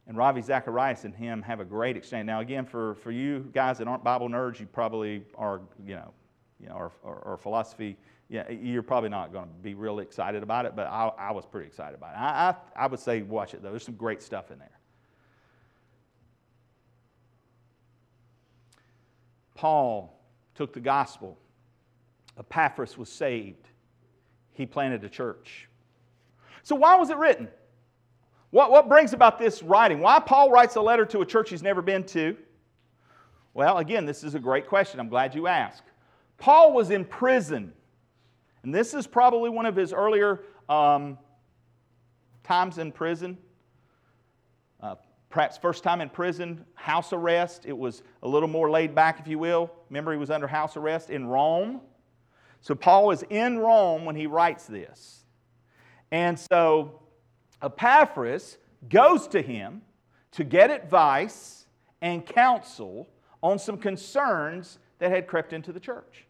[0.08, 2.26] And Ravi Zacharias and him have a great exchange.
[2.26, 6.14] Now, again, for, for you guys that aren't Bible nerds, you probably are, you know,
[6.62, 7.98] you know or, or, or philosophy,
[8.30, 11.46] yeah, you're probably not going to be real excited about it, but I, I was
[11.46, 12.18] pretty excited about it.
[12.18, 13.70] I, I, I would say watch it, though.
[13.70, 14.70] There's some great stuff in there.
[19.56, 20.22] Paul
[20.56, 21.38] took the gospel.
[22.38, 23.68] Epaphras was saved.
[24.54, 25.68] He planted a church.
[26.64, 27.48] So, why was it written?
[28.52, 30.00] What, what brings about this writing?
[30.00, 32.38] Why Paul writes a letter to a church he's never been to?
[33.54, 35.00] Well, again, this is a great question.
[35.00, 35.84] I'm glad you asked.
[36.38, 37.74] Paul was in prison,
[38.64, 41.18] and this is probably one of his earlier um,
[42.44, 43.38] times in prison.
[44.80, 44.96] Uh,
[45.30, 47.66] perhaps first time in prison, house arrest.
[47.66, 49.72] It was a little more laid back, if you will.
[49.90, 51.82] Remember, he was under house arrest in Rome.
[52.62, 55.26] So Paul is in Rome when he writes this.
[56.12, 57.02] And so
[57.62, 58.58] Epaphras
[58.90, 59.82] goes to him
[60.32, 61.66] to get advice
[62.02, 63.08] and counsel
[63.42, 66.26] on some concerns that had crept into the church.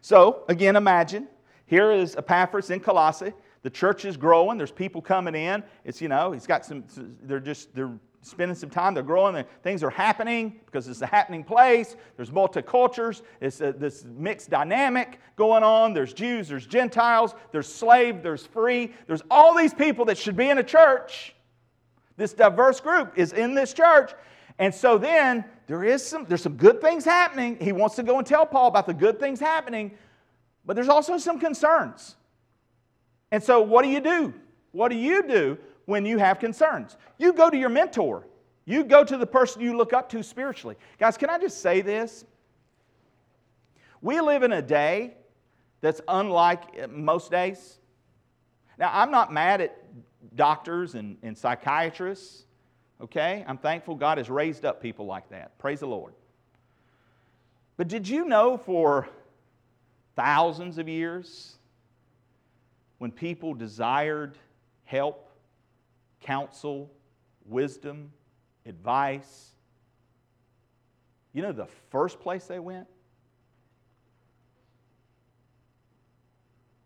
[0.00, 1.28] So, again, imagine
[1.66, 3.32] here is Epaphras in Colossae.
[3.62, 4.56] The church is growing.
[4.58, 5.62] There's people coming in.
[5.84, 6.84] It's, you know, he's got some,
[7.22, 8.94] they're just, they're spending some time.
[8.94, 9.44] They're growing.
[9.62, 11.96] Things are happening because it's a happening place.
[12.16, 13.22] There's multicultures.
[13.40, 15.94] It's a, this mixed dynamic going on.
[15.94, 18.92] There's Jews, there's Gentiles, there's slave, there's free.
[19.06, 21.34] There's all these people that should be in a church.
[22.16, 24.12] This diverse group is in this church.
[24.58, 27.56] And so then there is some, there's some good things happening.
[27.58, 29.92] He wants to go and tell Paul about the good things happening,
[30.66, 32.16] but there's also some concerns.
[33.32, 34.34] And so what do you do?
[34.72, 35.56] What do you do
[35.90, 36.96] when you have concerns.
[37.18, 38.24] You go to your mentor,
[38.64, 40.76] you go to the person you look up to spiritually.
[40.98, 42.24] Guys, can I just say this?
[44.00, 45.14] We live in a day
[45.80, 47.78] that's unlike most days.
[48.78, 49.76] Now, I'm not mad at
[50.36, 52.44] doctors and, and psychiatrists,
[53.02, 53.44] okay?
[53.48, 55.58] I'm thankful God has raised up people like that.
[55.58, 56.14] Praise the Lord.
[57.76, 59.08] But did you know for
[60.14, 61.56] thousands of years,
[62.98, 64.38] when people desired
[64.84, 65.29] help,
[66.20, 66.90] counsel,
[67.46, 68.12] wisdom,
[68.66, 69.50] advice.
[71.32, 72.86] You know the first place they went?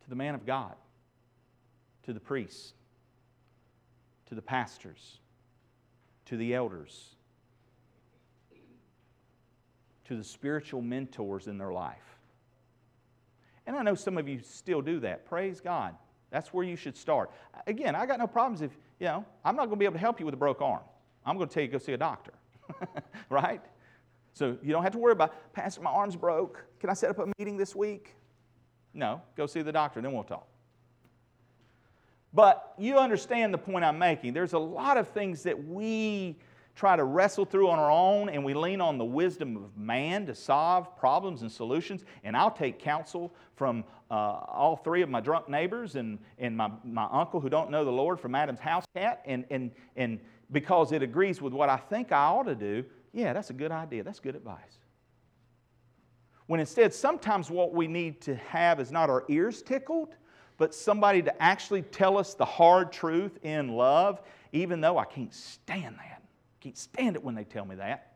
[0.02, 0.74] To the man of God,
[2.02, 2.74] to the priests,
[4.26, 5.18] to the pastors,
[6.26, 7.16] to the elders,
[10.04, 12.18] to the spiritual mentors in their life.
[13.66, 15.24] And I know some of you still do that.
[15.24, 15.94] Praise God.
[16.30, 17.30] That's where you should start.
[17.66, 20.00] Again, I got no problems if, you know, I'm not going to be able to
[20.00, 20.82] help you with a broke arm.
[21.26, 22.32] I'm going to tell you to go see a doctor.
[23.30, 23.62] right?
[24.32, 26.64] So you don't have to worry about, Pastor, my arm's broke.
[26.80, 28.14] Can I set up a meeting this week?
[28.92, 30.46] No, go see the doctor, then we'll talk.
[32.32, 34.34] But you understand the point I'm making.
[34.34, 36.36] There's a lot of things that we
[36.74, 40.26] try to wrestle through on our own and we lean on the wisdom of man
[40.26, 42.04] to solve problems and solutions.
[42.24, 46.70] And I'll take counsel from uh, all three of my drunk neighbors and, and my,
[46.84, 49.22] my uncle who don't know the Lord from Adam's house cat.
[49.24, 50.18] And, and, and
[50.50, 53.70] because it agrees with what I think I ought to do, yeah, that's a good
[53.70, 54.02] idea.
[54.02, 54.78] That's good advice.
[56.46, 60.16] When instead, sometimes what we need to have is not our ears tickled,
[60.58, 64.20] but somebody to actually tell us the hard truth in love,
[64.52, 66.13] even though I can't stand that.
[66.64, 68.14] Can't stand it when they tell me that.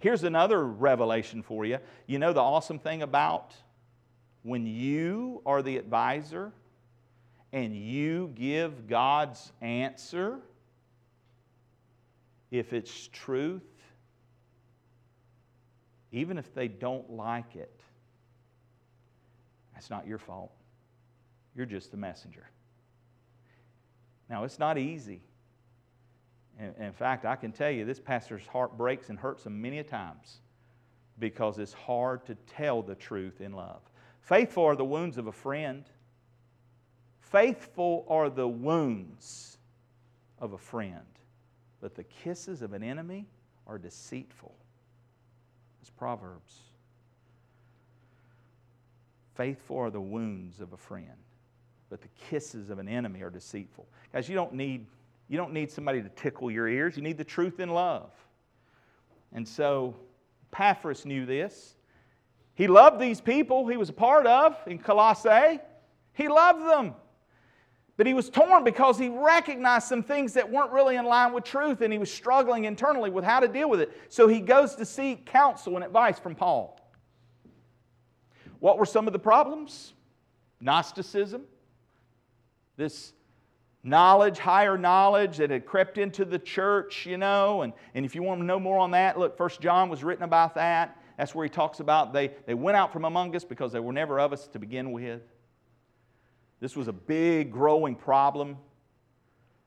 [0.00, 1.78] Here's another revelation for you.
[2.06, 3.54] You know the awesome thing about
[4.42, 6.52] when you are the advisor
[7.54, 10.40] and you give God's answer,
[12.50, 13.62] if it's truth,
[16.12, 17.80] even if they don't like it,
[19.72, 20.52] that's not your fault.
[21.56, 22.46] You're just the messenger.
[24.28, 25.22] Now, it's not easy.
[26.58, 29.84] In fact, I can tell you this pastor's heart breaks and hurts him many a
[29.84, 30.38] times
[31.18, 33.80] because it's hard to tell the truth in love.
[34.20, 35.84] Faithful are the wounds of a friend.
[37.20, 39.58] Faithful are the wounds
[40.38, 41.04] of a friend.
[41.80, 43.26] But the kisses of an enemy
[43.66, 44.54] are deceitful.
[45.80, 46.60] It's Proverbs.
[49.34, 51.18] Faithful are the wounds of a friend,
[51.90, 53.86] but the kisses of an enemy are deceitful.
[54.12, 54.86] Guys, you don't need,
[55.28, 56.96] you don't need somebody to tickle your ears.
[56.96, 58.10] You need the truth in love.
[59.32, 59.96] And so
[60.52, 61.74] Epaphras knew this.
[62.54, 65.58] He loved these people he was a part of in Colossae.
[66.12, 66.94] He loved them.
[67.96, 71.44] But he was torn because he recognized some things that weren't really in line with
[71.44, 73.92] truth and he was struggling internally with how to deal with it.
[74.08, 76.80] So he goes to seek counsel and advice from Paul.
[78.58, 79.92] What were some of the problems?
[80.60, 81.42] Gnosticism,
[82.76, 83.12] this
[83.84, 87.62] knowledge, higher knowledge that had crept into the church, you know.
[87.62, 90.24] And, and if you want to know more on that, look, First John was written
[90.24, 91.00] about that.
[91.18, 93.92] That's where he talks about they, they went out from among us because they were
[93.92, 95.22] never of us to begin with.
[96.60, 98.56] This was a big, growing problem.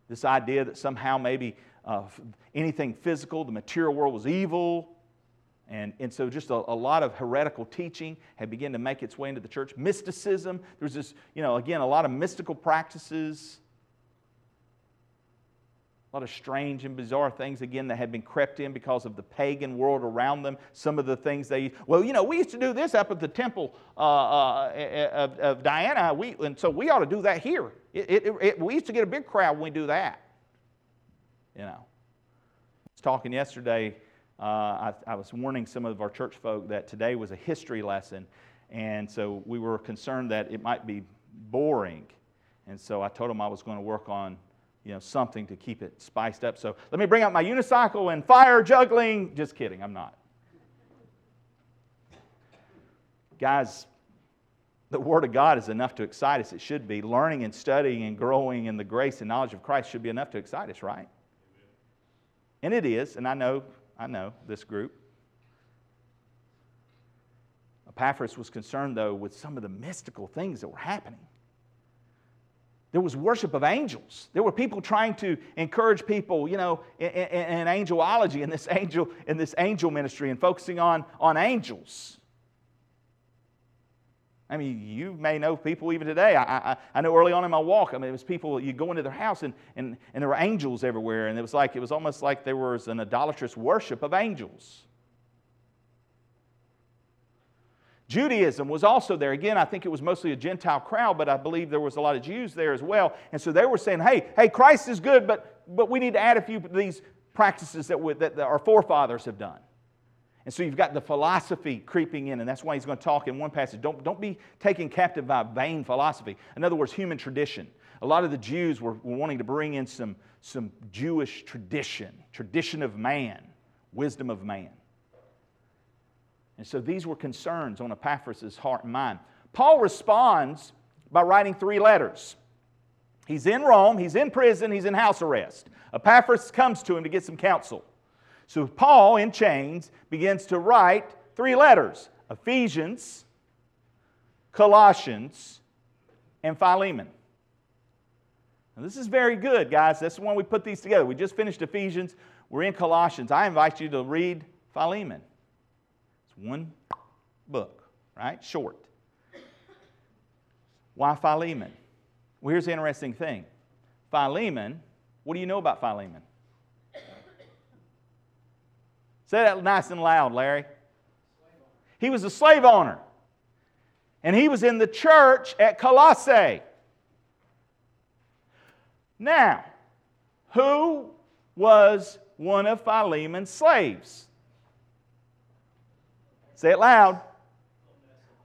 [0.10, 2.04] This idea that somehow maybe uh,
[2.56, 4.90] anything physical, the material world was evil.
[5.70, 9.18] And, and so just a, a, lot of heretical teaching had begun to make its
[9.18, 9.76] way into the church.
[9.76, 13.60] Mysticism, there's this, you know, again, a lot of mystical practices
[16.12, 19.18] a lot of strange and bizarre things, again, that had been crept in because of
[19.18, 20.58] the pagan world around them.
[20.72, 23.20] Some of the things they, well, you know, we used to do this up at
[23.20, 27.44] the temple uh, uh, of, of, Diana, we, and so we ought to do that
[27.44, 27.74] here.
[27.94, 30.22] It, it, it, we used to get a big crowd when we do that.
[31.56, 31.86] You know.
[32.88, 33.98] I was talking yesterday,
[34.40, 37.82] uh, I, I was warning some of our church folk that today was a history
[37.82, 38.26] lesson,
[38.70, 41.04] and so we were concerned that it might be
[41.52, 42.08] boring.
[42.66, 44.38] And so I told them I was going to work on
[44.88, 46.58] you know, something to keep it spiced up.
[46.58, 49.36] So let me bring out my unicycle and fire juggling.
[49.36, 50.18] Just kidding, I'm not.
[53.38, 53.86] Guys,
[54.90, 56.54] the Word of God is enough to excite us.
[56.54, 57.02] It should be.
[57.02, 60.32] Learning and studying and growing in the grace and knowledge of Christ should be enough
[60.32, 61.10] to excite us, right?
[62.64, 63.64] And it is, and I know,
[64.00, 64.94] I know this group.
[67.90, 71.20] Epaphras was concerned, though, with some of the mystical things that were happening.
[72.92, 74.30] There was worship of angels.
[74.34, 78.68] There were people trying to encourage people, you know, in, in, in, angelology, in this
[78.72, 82.18] angel, in this angel ministry, and focusing on, on angels.
[84.50, 86.38] I mean, you may know people even today.
[86.38, 88.72] I, I, I know early on in my walk, I mean, it was people, you
[88.72, 91.76] go into their house and, and, and there were angels everywhere, and it was like,
[91.76, 94.87] it was almost like there was an idolatrous worship of angels.
[98.08, 99.34] Judaism was also there.
[99.34, 102.02] Again, I think it was mostly a Gentile crowd, but I believe there was a
[102.02, 103.14] lot of Jews there as well.
[103.34, 106.20] And so they were saying, hey, hey, Christ is good, but, but we need to
[106.20, 107.02] add a few of these
[107.34, 109.60] practices that, we, that, our forefathers have done.
[110.46, 113.28] And so you've got the philosophy creeping in, and that's why he's going to talk
[113.28, 113.82] in one passage.
[113.82, 116.38] Don't, don't be taken captive by vain philosophy.
[116.56, 117.68] In other words, human tradition.
[118.02, 122.14] A lot of the Jews were, were wanting to bring in some, some Jewish tradition,
[122.32, 123.46] tradition of man,
[123.92, 124.70] wisdom of man.
[126.58, 129.20] And so these were concerns on Epaphras' heart and mind.
[129.54, 130.74] Paul responds
[131.12, 132.36] by writing three letters.
[133.28, 135.70] He's in Rome, he's in prison, he's in house arrest.
[135.94, 137.84] Epaphras comes to him to get some counsel.
[138.48, 143.26] So Paul, in chains, begins to write three letters Ephesians,
[144.52, 145.60] Colossians,
[146.44, 147.08] and Philemon.
[148.76, 150.00] Now, this is very good, guys.
[150.00, 151.06] That's when we put these together.
[151.06, 152.16] We just finished Ephesians,
[152.50, 153.32] we're in Colossians.
[153.32, 155.22] I invite you to read Philemon
[156.38, 156.72] one
[157.48, 157.84] book,
[158.16, 158.44] right?
[158.44, 158.78] Short.
[160.96, 161.72] Why Philemon?
[162.42, 163.46] Well, here's the interesting thing
[164.12, 164.82] Philemon,
[165.24, 166.22] what do you know about Philemon?
[169.28, 170.64] Say that nice and loud, Larry.
[172.00, 173.00] He was a slave owner.
[174.24, 176.62] And he was in the church at Colossae.
[179.20, 179.66] Now,
[180.52, 181.10] who
[181.56, 184.27] was one of Philemon's slaves?
[186.58, 187.22] Say it loud.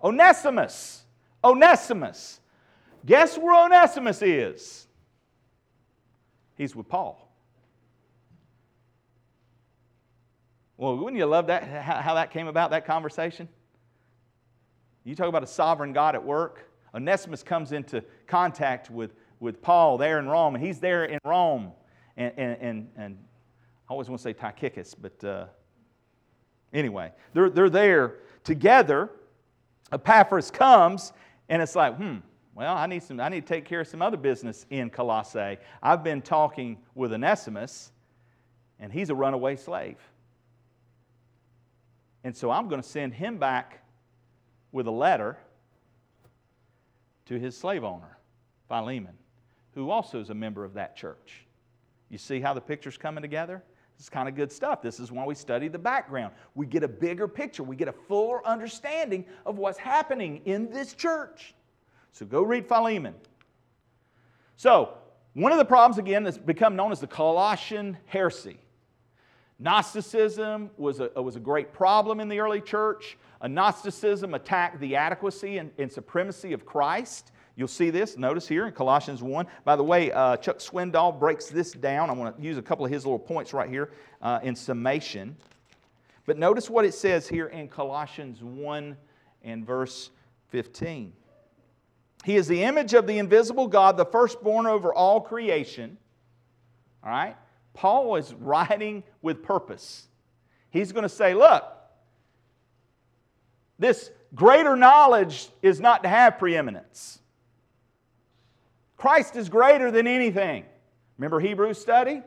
[0.04, 1.02] Onesimus.
[1.42, 2.40] Onesimus.
[3.06, 4.86] Guess where Onesimus is?
[6.54, 7.26] He's with Paul.
[10.76, 13.48] Well, wouldn't you love that, how that came about, that conversation?
[15.04, 16.68] You talk about a sovereign God at work.
[16.94, 21.72] Onesimus comes into contact with, with Paul there in Rome, and he's there in Rome.
[22.18, 23.18] And, and, and, and
[23.88, 25.46] I always want to say Tychicus, but uh,
[26.72, 28.14] anyway, they're, they're there
[28.44, 29.10] together.
[29.92, 31.12] Epaphras comes,
[31.48, 32.16] and it's like, hmm,
[32.54, 35.58] well, I need, some, I need to take care of some other business in Colossae.
[35.82, 37.92] I've been talking with Onesimus,
[38.78, 39.96] and he's a runaway slave.
[42.24, 43.82] And so I'm going to send him back
[44.70, 45.38] with a letter
[47.26, 48.18] to his slave owner,
[48.68, 49.14] Philemon,
[49.74, 51.46] who also is a member of that church.
[52.10, 53.62] You see how the picture's coming together?
[54.02, 54.82] This is kind of good stuff.
[54.82, 56.34] This is why we study the background.
[56.56, 60.92] We get a bigger picture, we get a fuller understanding of what's happening in this
[60.92, 61.54] church.
[62.10, 63.14] So go read Philemon.
[64.56, 64.94] So,
[65.34, 68.58] one of the problems, again, that's become known as the Colossian heresy.
[69.60, 73.16] Gnosticism was a, was a great problem in the early church.
[73.40, 77.30] A Gnosticism attacked the adequacy and, and, supremacy of Christ.
[77.54, 79.46] You'll see this, notice here in Colossians 1.
[79.64, 82.08] By the way, uh, Chuck Swindoll breaks this down.
[82.08, 83.90] I want to use a couple of his little points right here
[84.22, 85.36] uh, in summation.
[86.24, 88.96] But notice what it says here in Colossians 1
[89.42, 90.10] and verse
[90.48, 91.12] 15.
[92.24, 95.98] He is the image of the invisible God, the firstborn over all creation.
[97.04, 97.36] All right?
[97.74, 100.06] Paul is writing with purpose.
[100.70, 101.64] He's going to say, look,
[103.78, 107.18] this greater knowledge is not to have preeminence.
[109.02, 110.64] Christ is greater than anything.
[111.18, 112.22] Remember Hebrews study?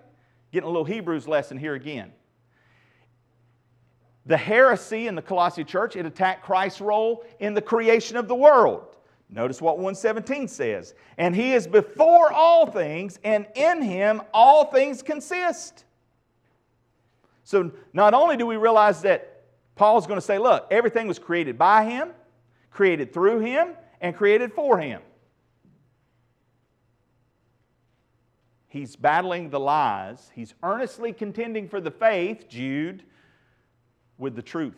[0.51, 2.11] Getting a little Hebrews lesson here again.
[4.26, 8.36] The heresy in the Colossae church, it attacked Christ's role in the creation of the
[8.36, 8.97] world.
[9.30, 10.95] Notice what 117 says.
[11.17, 15.86] And he is before all things, and in him all things consist.
[17.45, 19.43] So not only do we realize that
[19.76, 22.09] Paul's going to say, look, everything was created by him,
[22.69, 23.69] created through him,
[24.01, 25.01] and created for him.
[28.76, 30.30] He's battling the lies.
[30.36, 33.03] He's earnestly contending for the faith, Jude,
[34.17, 34.76] with the truth.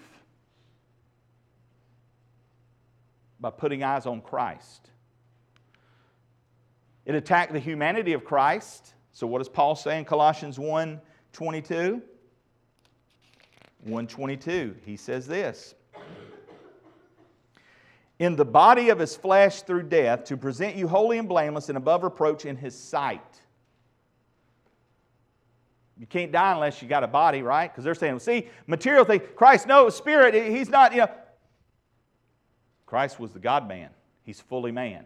[3.40, 4.90] by putting eyes on Christ.
[7.06, 8.94] It attacked the humanity of Christ.
[9.14, 11.02] So what does Paul say in Colossians 1
[11.34, 12.02] 22?
[13.82, 15.74] 122, he says this
[18.20, 21.78] In the body of his flesh through death, to present you holy and blameless and
[21.78, 23.22] above reproach in his sight.
[26.00, 27.72] You can't die unless you got a body, right?
[27.72, 31.10] Because they're saying, see, material thing, Christ, no, spirit, he's not, you know,
[32.86, 33.90] Christ was the God man.
[34.24, 35.06] He's fully man,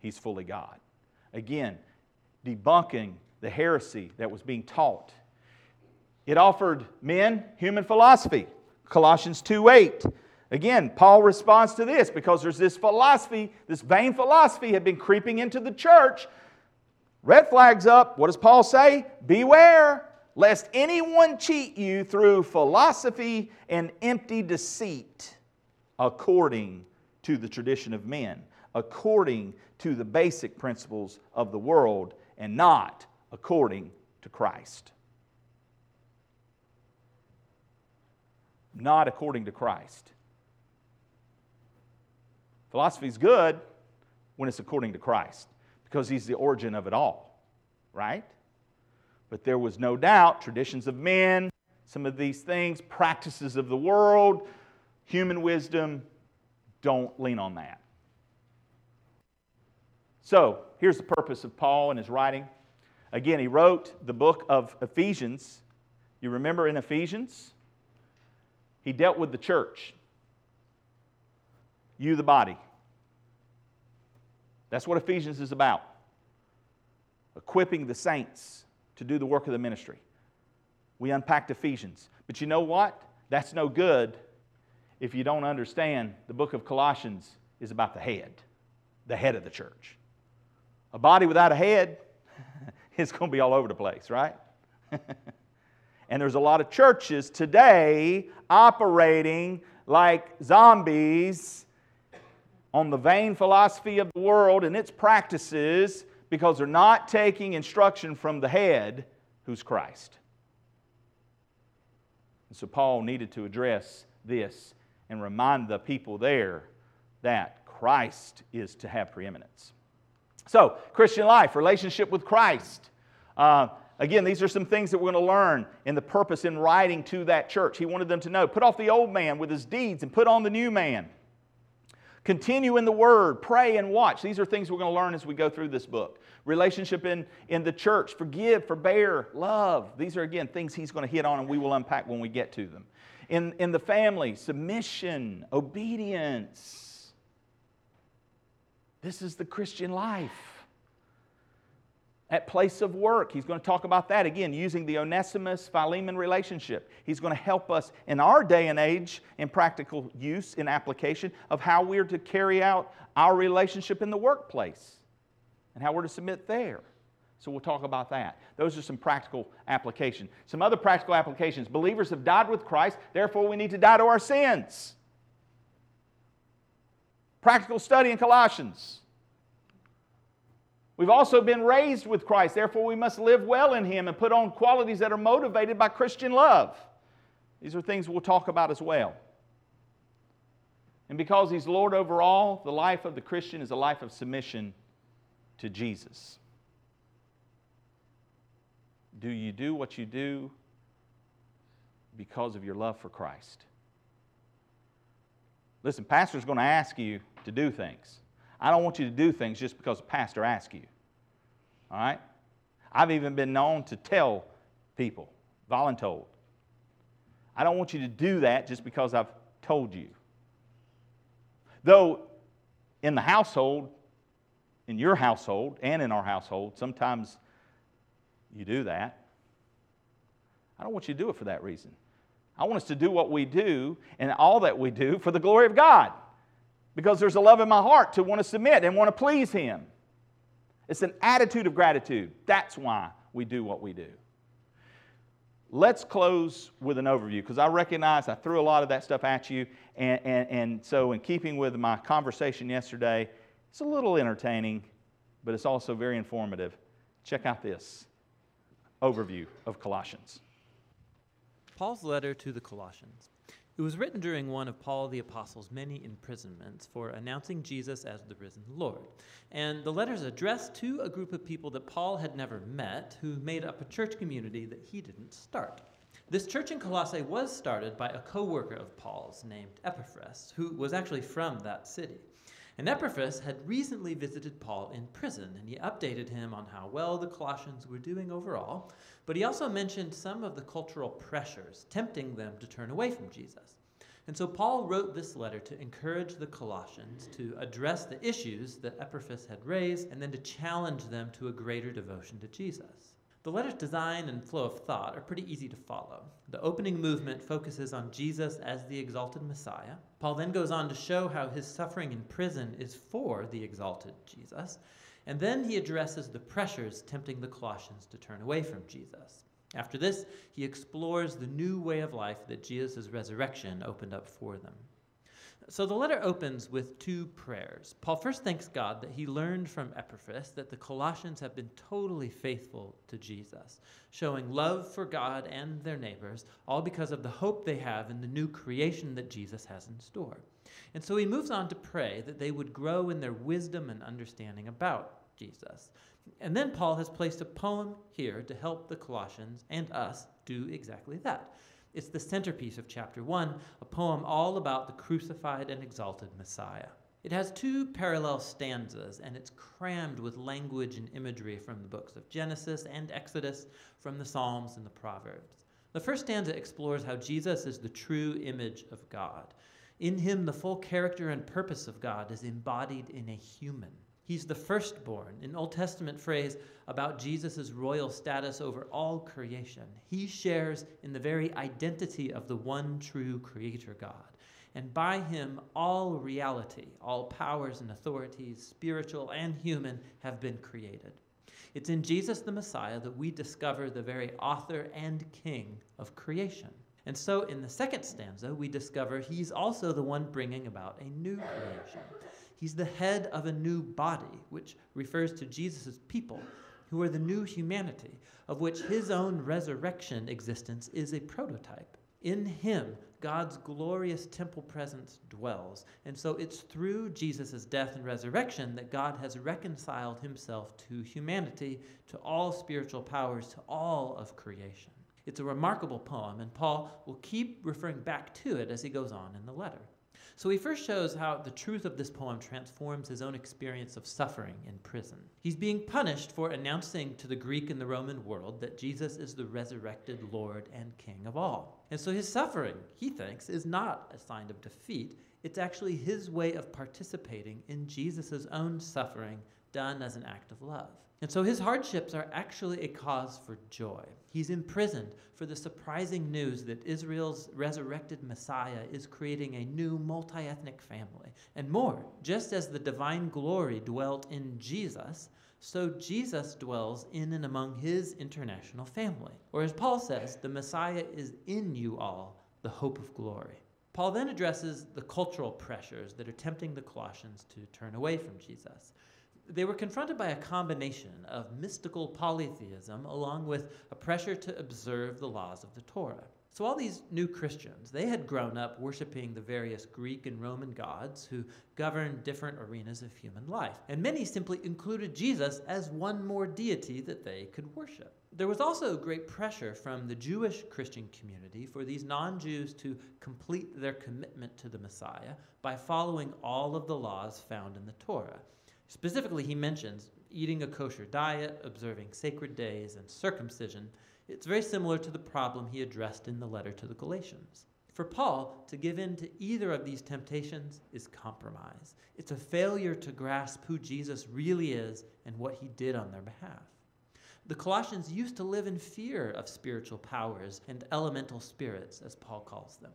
[0.00, 0.76] he's fully God.
[1.34, 1.78] Again,
[2.46, 5.12] debunking the heresy that was being taught.
[6.26, 8.46] It offered men human philosophy.
[8.84, 10.04] Colossians 2 8.
[10.50, 15.38] Again, Paul responds to this because there's this philosophy, this vain philosophy had been creeping
[15.38, 16.28] into the church.
[17.22, 18.18] Red flags up.
[18.18, 19.06] What does Paul say?
[19.24, 25.36] Beware lest anyone cheat you through philosophy and empty deceit
[25.98, 26.84] according
[27.22, 28.42] to the tradition of men,
[28.74, 33.90] according to the basic principles of the world, and not according
[34.22, 34.92] to Christ.
[38.74, 40.12] Not according to Christ.
[42.70, 43.60] Philosophy is good
[44.36, 45.48] when it's according to Christ
[45.84, 47.38] because he's the origin of it all,
[47.92, 48.24] right?
[49.32, 51.48] But there was no doubt traditions of men,
[51.86, 54.46] some of these things, practices of the world,
[55.06, 56.02] human wisdom,
[56.82, 57.80] don't lean on that.
[60.20, 62.46] So, here's the purpose of Paul and his writing.
[63.10, 65.62] Again, he wrote the book of Ephesians.
[66.20, 67.54] You remember in Ephesians?
[68.84, 69.94] He dealt with the church.
[71.96, 72.58] You, the body.
[74.68, 75.82] That's what Ephesians is about
[77.34, 78.66] equipping the saints
[78.96, 79.98] to do the work of the ministry.
[80.98, 82.10] We unpacked Ephesians.
[82.26, 83.00] But you know what?
[83.28, 84.16] That's no good
[85.02, 87.28] if you don't understand, the book of Colossians
[87.58, 88.32] is about the head,
[89.08, 89.98] the head of the church.
[90.92, 91.98] A body without a head
[92.96, 94.36] is going to be all over the place, right?
[96.08, 101.66] and there's a lot of churches today operating like zombies
[102.72, 108.14] on the vain philosophy of the world and its practices because they're not taking instruction
[108.14, 109.04] from the head,
[109.44, 110.16] who's Christ.
[112.48, 114.72] And so Paul needed to address this
[115.10, 116.70] and remind the people there
[117.20, 119.72] that Christ is to have preeminence.
[120.48, 122.88] So, Christian life, relationship with Christ.
[123.36, 123.68] Uh,
[123.98, 127.04] Again, these are some things that we're going to learn in the purpose in writing
[127.04, 127.78] to that church.
[127.78, 130.26] He wanted them to know put off the old man with his deeds and put
[130.26, 131.08] on the new man.
[132.24, 134.22] Continue in the word, pray and watch.
[134.22, 136.20] These are things we're going to learn as we go through this book.
[136.44, 139.90] Relationship in, in the church, forgive, forbear, love.
[139.98, 142.28] These are, again, things he's going to hit on and we will unpack when we
[142.28, 142.84] get to them.
[143.28, 147.12] In, in the family, submission, obedience.
[149.00, 150.61] This is the Christian life
[152.32, 153.30] at place of work.
[153.30, 156.90] He's going to talk about that again using the Onesimus Philemon relationship.
[157.04, 161.30] He's going to help us in our day and age in practical use, in application
[161.50, 164.96] of how we're to carry out our relationship in the workplace
[165.74, 166.80] and how we're to submit there.
[167.38, 168.38] So we'll talk about that.
[168.56, 170.30] Those are some practical applications.
[170.46, 171.68] Some other practical applications.
[171.68, 174.94] Believers have died with Christ, therefore we need to die to our sins.
[177.42, 179.01] Practical study in Colossians.
[181.02, 184.30] We've also been raised with Christ, therefore, we must live well in Him and put
[184.30, 186.76] on qualities that are motivated by Christian love.
[187.60, 189.12] These are things we'll talk about as well.
[191.08, 194.12] And because He's Lord over all, the life of the Christian is a life of
[194.12, 194.72] submission
[195.58, 196.38] to Jesus.
[199.18, 200.52] Do you do what you do
[202.16, 203.64] because of your love for Christ?
[205.82, 208.20] Listen, pastor's going to ask you to do things.
[208.60, 210.82] I don't want you to do things just because a pastor asks you.
[211.92, 212.20] All right?
[212.90, 214.44] I've even been known to tell
[214.96, 215.30] people,
[215.70, 216.24] voluntold.
[217.56, 219.28] I don't want you to do that just because I've
[219.60, 220.08] told you.
[221.84, 222.20] Though
[223.02, 223.90] in the household,
[224.86, 227.36] in your household and in our household, sometimes
[228.54, 229.18] you do that.
[230.78, 231.92] I don't want you to do it for that reason.
[232.58, 235.40] I want us to do what we do and all that we do for the
[235.40, 236.12] glory of God
[236.94, 239.50] because there's a love in my heart to want to submit and want to please
[239.50, 239.86] Him.
[240.88, 242.32] It's an attitude of gratitude.
[242.46, 244.08] That's why we do what we do.
[245.70, 249.24] Let's close with an overview because I recognize I threw a lot of that stuff
[249.24, 249.66] at you.
[249.96, 253.30] And, and, and so, in keeping with my conversation yesterday,
[253.70, 254.84] it's a little entertaining,
[255.44, 256.76] but it's also very informative.
[257.24, 258.06] Check out this
[259.00, 260.40] overview of Colossians.
[261.76, 263.31] Paul's letter to the Colossians.
[263.82, 268.22] It was written during one of Paul the Apostle's many imprisonments for announcing Jesus as
[268.22, 269.00] the risen Lord.
[269.50, 273.18] And the letter is addressed to a group of people that Paul had never met
[273.20, 275.80] who made up a church community that he didn't start.
[276.30, 280.76] This church in Colossae was started by a co worker of Paul's named Epaphras, who
[280.76, 282.20] was actually from that city.
[282.82, 287.16] And Epaphras had recently visited Paul in prison, and he updated him on how well
[287.16, 288.90] the Colossians were doing overall.
[289.24, 293.30] But he also mentioned some of the cultural pressures tempting them to turn away from
[293.30, 293.76] Jesus.
[294.26, 298.98] And so Paul wrote this letter to encourage the Colossians to address the issues that
[298.98, 303.11] Epaphras had raised and then to challenge them to a greater devotion to Jesus.
[303.44, 306.22] The letter's design and flow of thought are pretty easy to follow.
[306.50, 309.96] The opening movement focuses on Jesus as the exalted Messiah.
[310.20, 314.14] Paul then goes on to show how his suffering in prison is for the exalted
[314.26, 314.78] Jesus.
[315.26, 319.42] And then he addresses the pressures tempting the Colossians to turn away from Jesus.
[319.74, 324.56] After this, he explores the new way of life that Jesus' resurrection opened up for
[324.56, 324.74] them.
[325.68, 327.94] So the letter opens with two prayers.
[328.00, 332.28] Paul first thanks God that he learned from Epaphras that the Colossians have been totally
[332.28, 337.64] faithful to Jesus, showing love for God and their neighbors, all because of the hope
[337.64, 340.40] they have in the new creation that Jesus has in store.
[340.94, 344.02] And so he moves on to pray that they would grow in their wisdom and
[344.02, 345.90] understanding about Jesus.
[346.40, 350.68] And then Paul has placed a poem here to help the Colossians and us do
[350.70, 351.54] exactly that.
[351.94, 356.88] It's the centerpiece of chapter 1, a poem all about the crucified and exalted Messiah.
[357.22, 362.16] It has two parallel stanzas, and it's crammed with language and imagery from the books
[362.16, 363.66] of Genesis and Exodus,
[364.00, 365.66] from the Psalms and the Proverbs.
[365.92, 369.52] The first stanza explores how Jesus is the true image of God.
[370.00, 373.92] In him, the full character and purpose of God is embodied in a human.
[374.24, 376.56] He's the firstborn, an Old Testament phrase
[376.86, 379.84] about Jesus' royal status over all creation.
[380.08, 384.36] He shares in the very identity of the one true Creator God.
[384.74, 391.12] And by him, all reality, all powers and authorities, spiritual and human, have been created.
[391.74, 396.70] It's in Jesus the Messiah that we discover the very author and king of creation.
[397.06, 401.04] And so in the second stanza, we discover he's also the one bringing about a
[401.04, 402.00] new creation.
[402.62, 406.40] He's the head of a new body, which refers to Jesus' people,
[406.90, 411.96] who are the new humanity, of which his own resurrection existence is a prototype.
[412.20, 415.86] In him, God's glorious temple presence dwells.
[416.04, 421.80] And so it's through Jesus' death and resurrection that God has reconciled himself to humanity,
[422.10, 424.92] to all spiritual powers, to all of creation.
[425.26, 429.10] It's a remarkable poem, and Paul will keep referring back to it as he goes
[429.10, 429.82] on in the letter.
[430.36, 434.06] So he first shows how the truth of this poem transforms his own experience of
[434.06, 435.18] suffering in prison.
[435.40, 439.34] He's being punished for announcing to the Greek and the Roman world that Jesus is
[439.34, 441.84] the resurrected Lord and King of all.
[441.90, 445.18] And so his suffering, he thinks, is not a sign of defeat.
[445.42, 449.38] It's actually his way of participating in Jesus' own suffering
[449.72, 450.90] done as an act of love.
[451.22, 454.04] And so his hardships are actually a cause for joy.
[454.30, 460.48] He's imprisoned for the surprising news that Israel's resurrected Messiah is creating a new multi
[460.48, 461.30] ethnic family.
[461.54, 467.44] And more, just as the divine glory dwelt in Jesus, so Jesus dwells in and
[467.44, 469.34] among his international family.
[469.52, 473.62] Or as Paul says, the Messiah is in you all, the hope of glory.
[473.92, 478.38] Paul then addresses the cultural pressures that are tempting the Colossians to turn away from
[478.38, 478.94] Jesus
[479.48, 485.18] they were confronted by a combination of mystical polytheism along with a pressure to observe
[485.18, 486.24] the laws of the Torah.
[486.54, 490.72] So, all these new Christians, they had grown up worshiping the various Greek and Roman
[490.72, 491.44] gods who
[491.76, 493.78] governed different arenas of human life.
[493.88, 498.14] And many simply included Jesus as one more deity that they could worship.
[498.34, 502.98] There was also great pressure from the Jewish Christian community for these non Jews to
[503.20, 507.92] complete their commitment to the Messiah by following all of the laws found in the
[507.92, 508.40] Torah.
[508.92, 513.88] Specifically, he mentions eating a kosher diet, observing sacred days, and circumcision.
[514.28, 517.64] It's very similar to the problem he addressed in the letter to the Galatians.
[517.94, 521.94] For Paul, to give in to either of these temptations is compromise.
[522.16, 526.20] It's a failure to grasp who Jesus really is and what he did on their
[526.20, 526.68] behalf.
[527.46, 532.40] The Colossians used to live in fear of spiritual powers and elemental spirits, as Paul
[532.40, 532.92] calls them.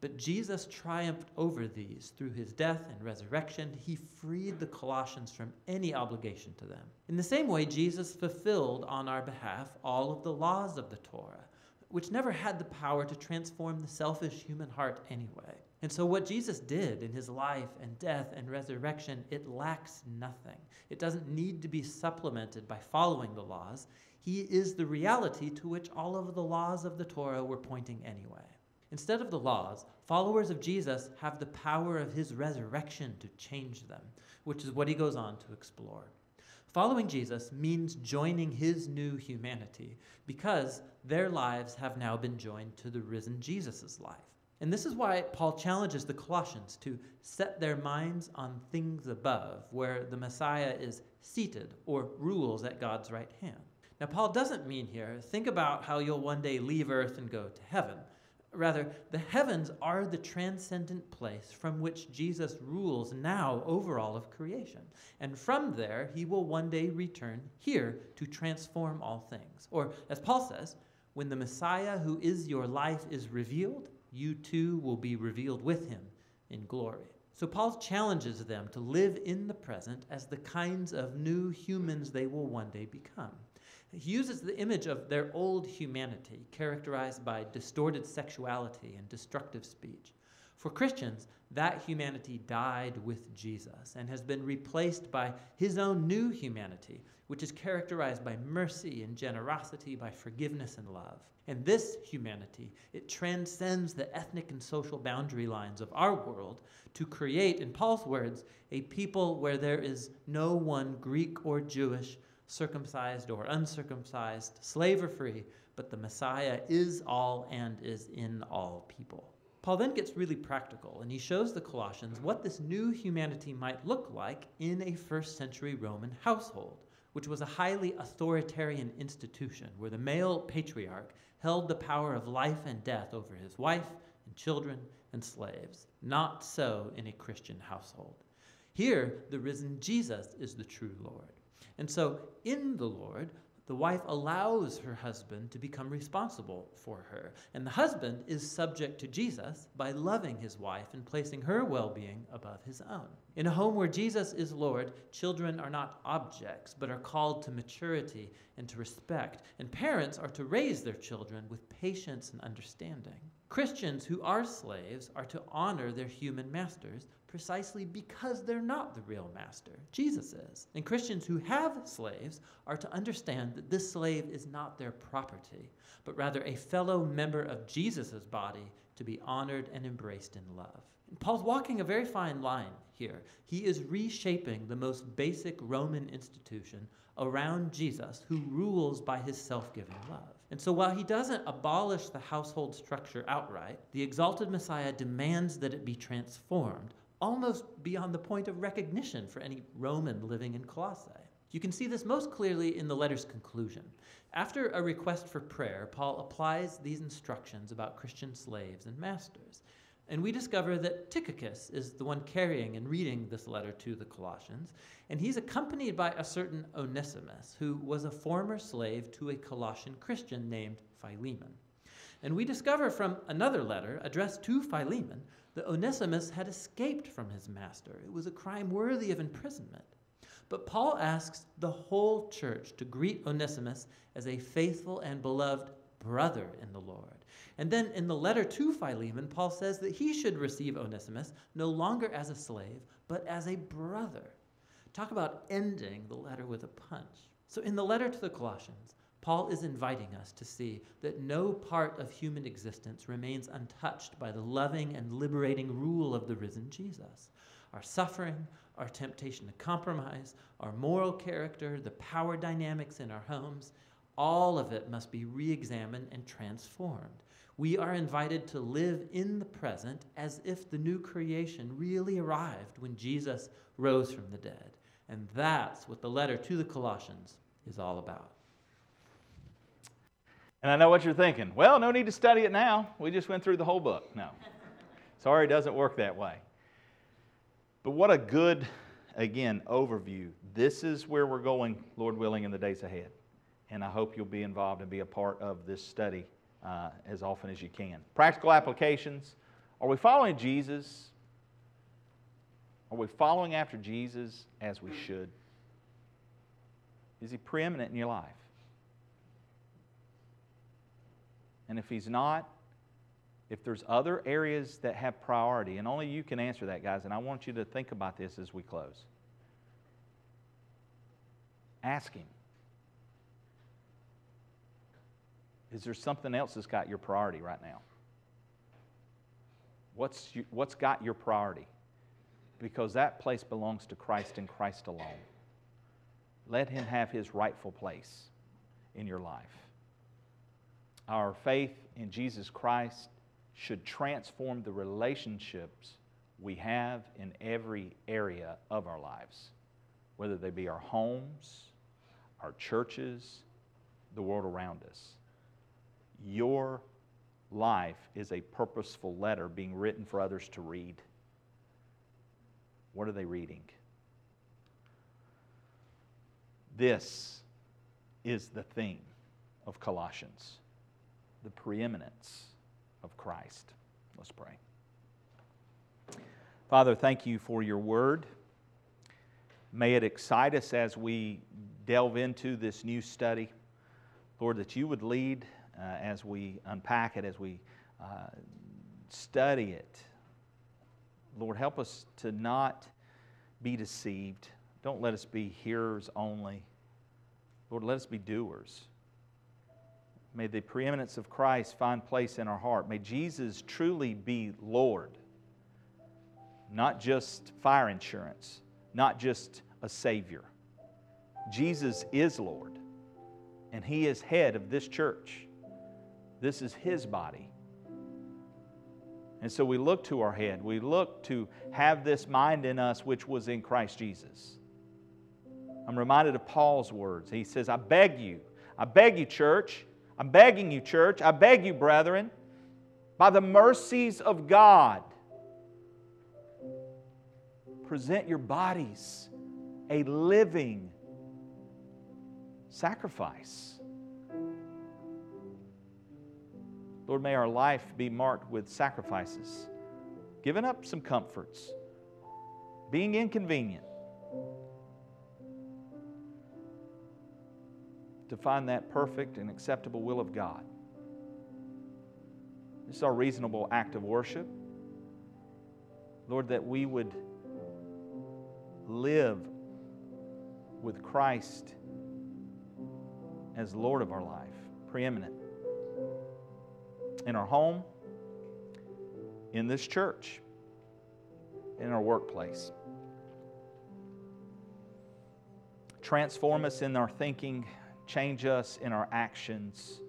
[0.00, 3.72] But Jesus triumphed over these through his death and resurrection.
[3.80, 6.82] He freed the Colossians from any obligation to them.
[7.08, 10.96] In the same way, Jesus fulfilled on our behalf all of the laws of the
[10.96, 11.44] Torah,
[11.88, 15.54] which never had the power to transform the selfish human heart anyway.
[15.82, 20.58] And so, what Jesus did in his life and death and resurrection, it lacks nothing.
[20.90, 23.86] It doesn't need to be supplemented by following the laws.
[24.20, 28.02] He is the reality to which all of the laws of the Torah were pointing
[28.04, 28.55] anyway.
[28.92, 33.86] Instead of the laws, followers of Jesus have the power of his resurrection to change
[33.88, 34.02] them,
[34.44, 36.12] which is what he goes on to explore.
[36.72, 42.90] Following Jesus means joining his new humanity because their lives have now been joined to
[42.90, 44.16] the risen Jesus' life.
[44.60, 49.64] And this is why Paul challenges the Colossians to set their minds on things above,
[49.70, 53.56] where the Messiah is seated or rules at God's right hand.
[54.00, 57.48] Now, Paul doesn't mean here, think about how you'll one day leave earth and go
[57.48, 57.96] to heaven.
[58.56, 64.30] Rather, the heavens are the transcendent place from which Jesus rules now over all of
[64.30, 64.80] creation.
[65.20, 69.68] And from there, he will one day return here to transform all things.
[69.70, 70.76] Or, as Paul says,
[71.12, 75.88] when the Messiah who is your life is revealed, you too will be revealed with
[75.88, 76.00] him
[76.50, 77.10] in glory.
[77.34, 82.10] So, Paul challenges them to live in the present as the kinds of new humans
[82.10, 83.32] they will one day become.
[83.98, 90.12] He uses the image of their old humanity, characterized by distorted sexuality and destructive speech.
[90.56, 96.28] For Christians, that humanity died with Jesus and has been replaced by his own new
[96.28, 101.24] humanity, which is characterized by mercy and generosity, by forgiveness and love.
[101.48, 106.60] And this humanity, it transcends the ethnic and social boundary lines of our world
[106.94, 112.18] to create, in Paul's words, a people where there is no one Greek or Jewish,
[112.46, 115.44] circumcised or uncircumcised, slave or free,
[115.74, 119.32] but the Messiah is all and is in all people.
[119.62, 123.84] Paul then gets really practical and he shows the Colossians what this new humanity might
[123.84, 126.84] look like in a first century Roman household,
[127.14, 132.64] which was a highly authoritarian institution where the male patriarch held the power of life
[132.64, 133.88] and death over his wife
[134.26, 134.78] and children
[135.12, 135.88] and slaves.
[136.00, 138.22] Not so in a Christian household.
[138.72, 141.32] Here, the risen Jesus is the true Lord.
[141.78, 143.30] And so, in the Lord,
[143.66, 147.34] the wife allows her husband to become responsible for her.
[147.52, 151.88] And the husband is subject to Jesus by loving his wife and placing her well
[151.88, 153.08] being above his own.
[153.34, 157.50] In a home where Jesus is Lord, children are not objects, but are called to
[157.50, 159.42] maturity and to respect.
[159.58, 163.20] And parents are to raise their children with patience and understanding.
[163.48, 169.02] Christians who are slaves are to honor their human masters precisely because they're not the
[169.02, 169.72] real master.
[169.92, 170.68] Jesus is.
[170.74, 175.70] And Christians who have slaves are to understand that this slave is not their property,
[176.04, 180.82] but rather a fellow member of Jesus' body to be honored and embraced in love.
[181.10, 183.22] And Paul's walking a very fine line here.
[183.46, 186.86] He is reshaping the most basic Roman institution
[187.18, 190.34] around Jesus, who rules by his self giving love.
[190.50, 195.74] And so while he doesn't abolish the household structure outright, the exalted Messiah demands that
[195.74, 201.10] it be transformed, almost beyond the point of recognition for any Roman living in Colossae.
[201.50, 203.84] You can see this most clearly in the letter's conclusion.
[204.34, 209.62] After a request for prayer, Paul applies these instructions about Christian slaves and masters.
[210.08, 214.04] And we discover that Tychicus is the one carrying and reading this letter to the
[214.04, 214.72] Colossians,
[215.08, 219.96] and he's accompanied by a certain Onesimus, who was a former slave to a Colossian
[219.98, 221.54] Christian named Philemon.
[222.22, 225.22] And we discover from another letter addressed to Philemon
[225.56, 228.02] that Onesimus had escaped from his master.
[228.04, 229.96] It was a crime worthy of imprisonment.
[230.50, 236.50] But Paul asks the whole church to greet Onesimus as a faithful and beloved brother
[236.62, 237.24] in the Lord.
[237.56, 241.68] And then in the letter to Philemon, Paul says that he should receive Onesimus no
[241.68, 244.34] longer as a slave, but as a brother.
[244.92, 247.30] Talk about ending the letter with a punch.
[247.48, 248.94] So in the letter to the Colossians,
[249.26, 254.30] Paul is inviting us to see that no part of human existence remains untouched by
[254.30, 257.30] the loving and liberating rule of the risen Jesus.
[257.74, 258.46] Our suffering,
[258.78, 263.72] our temptation to compromise, our moral character, the power dynamics in our homes,
[264.16, 267.24] all of it must be re examined and transformed.
[267.56, 272.78] We are invited to live in the present as if the new creation really arrived
[272.78, 274.76] when Jesus rose from the dead.
[275.08, 278.35] And that's what the letter to the Colossians is all about.
[280.66, 281.52] And I know what you're thinking.
[281.54, 282.88] Well, no need to study it now.
[282.98, 284.10] We just went through the whole book.
[284.16, 284.30] No.
[285.20, 286.38] Sorry, it doesn't work that way.
[287.84, 288.66] But what a good,
[289.14, 290.30] again, overview.
[290.54, 293.10] This is where we're going, Lord willing, in the days ahead.
[293.70, 296.26] And I hope you'll be involved and be a part of this study
[296.64, 297.98] uh, as often as you can.
[298.16, 299.36] Practical applications.
[299.80, 301.10] Are we following Jesus?
[302.90, 305.28] Are we following after Jesus as we should?
[307.22, 308.34] Is he preeminent in your life?
[311.68, 312.48] And if he's not,
[313.50, 317.12] if there's other areas that have priority, and only you can answer that, guys, and
[317.12, 319.04] I want you to think about this as we close.
[321.82, 322.24] Ask him.
[325.72, 327.80] Is there something else that's got your priority right now?
[329.94, 331.66] What's, you, what's got your priority?
[332.58, 335.20] Because that place belongs to Christ and Christ alone.
[336.48, 338.30] Let Him have His rightful place
[338.94, 339.65] in your life.
[341.08, 343.08] Our faith in Jesus Christ
[343.54, 345.94] should transform the relationships
[346.38, 349.50] we have in every area of our lives,
[350.16, 351.70] whether they be our homes,
[352.40, 353.42] our churches,
[354.14, 355.00] the world around us.
[356.24, 356.82] Your
[357.50, 360.96] life is a purposeful letter being written for others to read.
[362.92, 363.62] What are they reading?
[366.76, 367.40] This
[368.24, 369.00] is the theme
[369.66, 370.58] of Colossians
[371.46, 372.46] the preeminence
[373.04, 373.72] of Christ.
[374.18, 374.58] Let's pray.
[376.68, 378.26] Father, thank you for your word.
[379.72, 381.38] May it excite us as we
[381.86, 383.48] delve into this new study.
[384.40, 385.46] Lord, that you would lead
[385.78, 387.60] uh, as we unpack it, as we
[388.02, 388.26] uh,
[389.08, 389.98] study it.
[391.38, 392.88] Lord, help us to not
[393.62, 394.48] be deceived.
[394.82, 396.64] Don't let us be hearers only.
[397.70, 398.88] Lord, let us be doers.
[400.36, 402.90] May the preeminence of Christ find place in our heart.
[402.90, 405.16] May Jesus truly be Lord,
[406.70, 408.60] not just fire insurance,
[408.92, 410.44] not just a Savior.
[411.50, 412.78] Jesus is Lord,
[413.72, 415.48] and He is head of this church.
[416.42, 417.48] This is His body.
[419.40, 420.62] And so we look to our head.
[420.62, 424.58] We look to have this mind in us which was in Christ Jesus.
[425.88, 427.30] I'm reminded of Paul's words.
[427.30, 428.40] He says, I beg you,
[428.76, 429.86] I beg you, church,
[430.18, 432.30] I'm begging you, church, I beg you, brethren,
[433.18, 435.02] by the mercies of God,
[437.86, 439.28] present your bodies
[439.90, 440.90] a living
[442.68, 443.78] sacrifice.
[447.06, 449.68] Lord, may our life be marked with sacrifices,
[450.42, 451.72] giving up some comforts,
[452.90, 453.84] being inconvenient,
[458.28, 460.62] to find that perfect and acceptable will of God.
[462.86, 464.46] This is our reasonable act of worship.
[466.28, 467.12] Lord, that we would
[468.86, 469.40] live
[470.82, 471.74] with Christ
[473.56, 474.48] as Lord of our life,
[474.90, 475.34] preeminent
[477.26, 477.82] in our home,
[479.52, 480.40] in this church,
[481.80, 482.72] in our workplace.
[486.02, 487.66] Transform us in our thinking,
[488.06, 490.00] change us in our actions.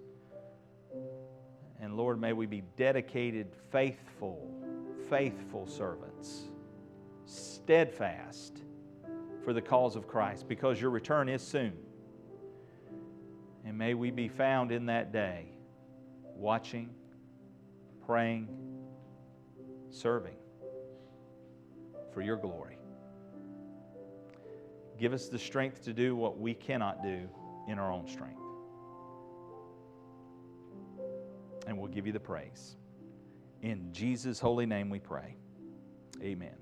[1.80, 4.50] And Lord, may we be dedicated, faithful,
[5.08, 6.44] faithful servants,
[7.26, 8.62] steadfast
[9.44, 11.72] for the cause of Christ, because your return is soon.
[13.64, 15.46] And may we be found in that day
[16.34, 16.90] watching,
[18.06, 18.48] praying,
[19.90, 20.36] serving
[22.12, 22.78] for your glory.
[24.98, 27.28] Give us the strength to do what we cannot do
[27.68, 28.40] in our own strength.
[31.66, 32.76] And we'll give you the praise.
[33.62, 35.36] In Jesus' holy name we pray.
[36.22, 36.56] Amen.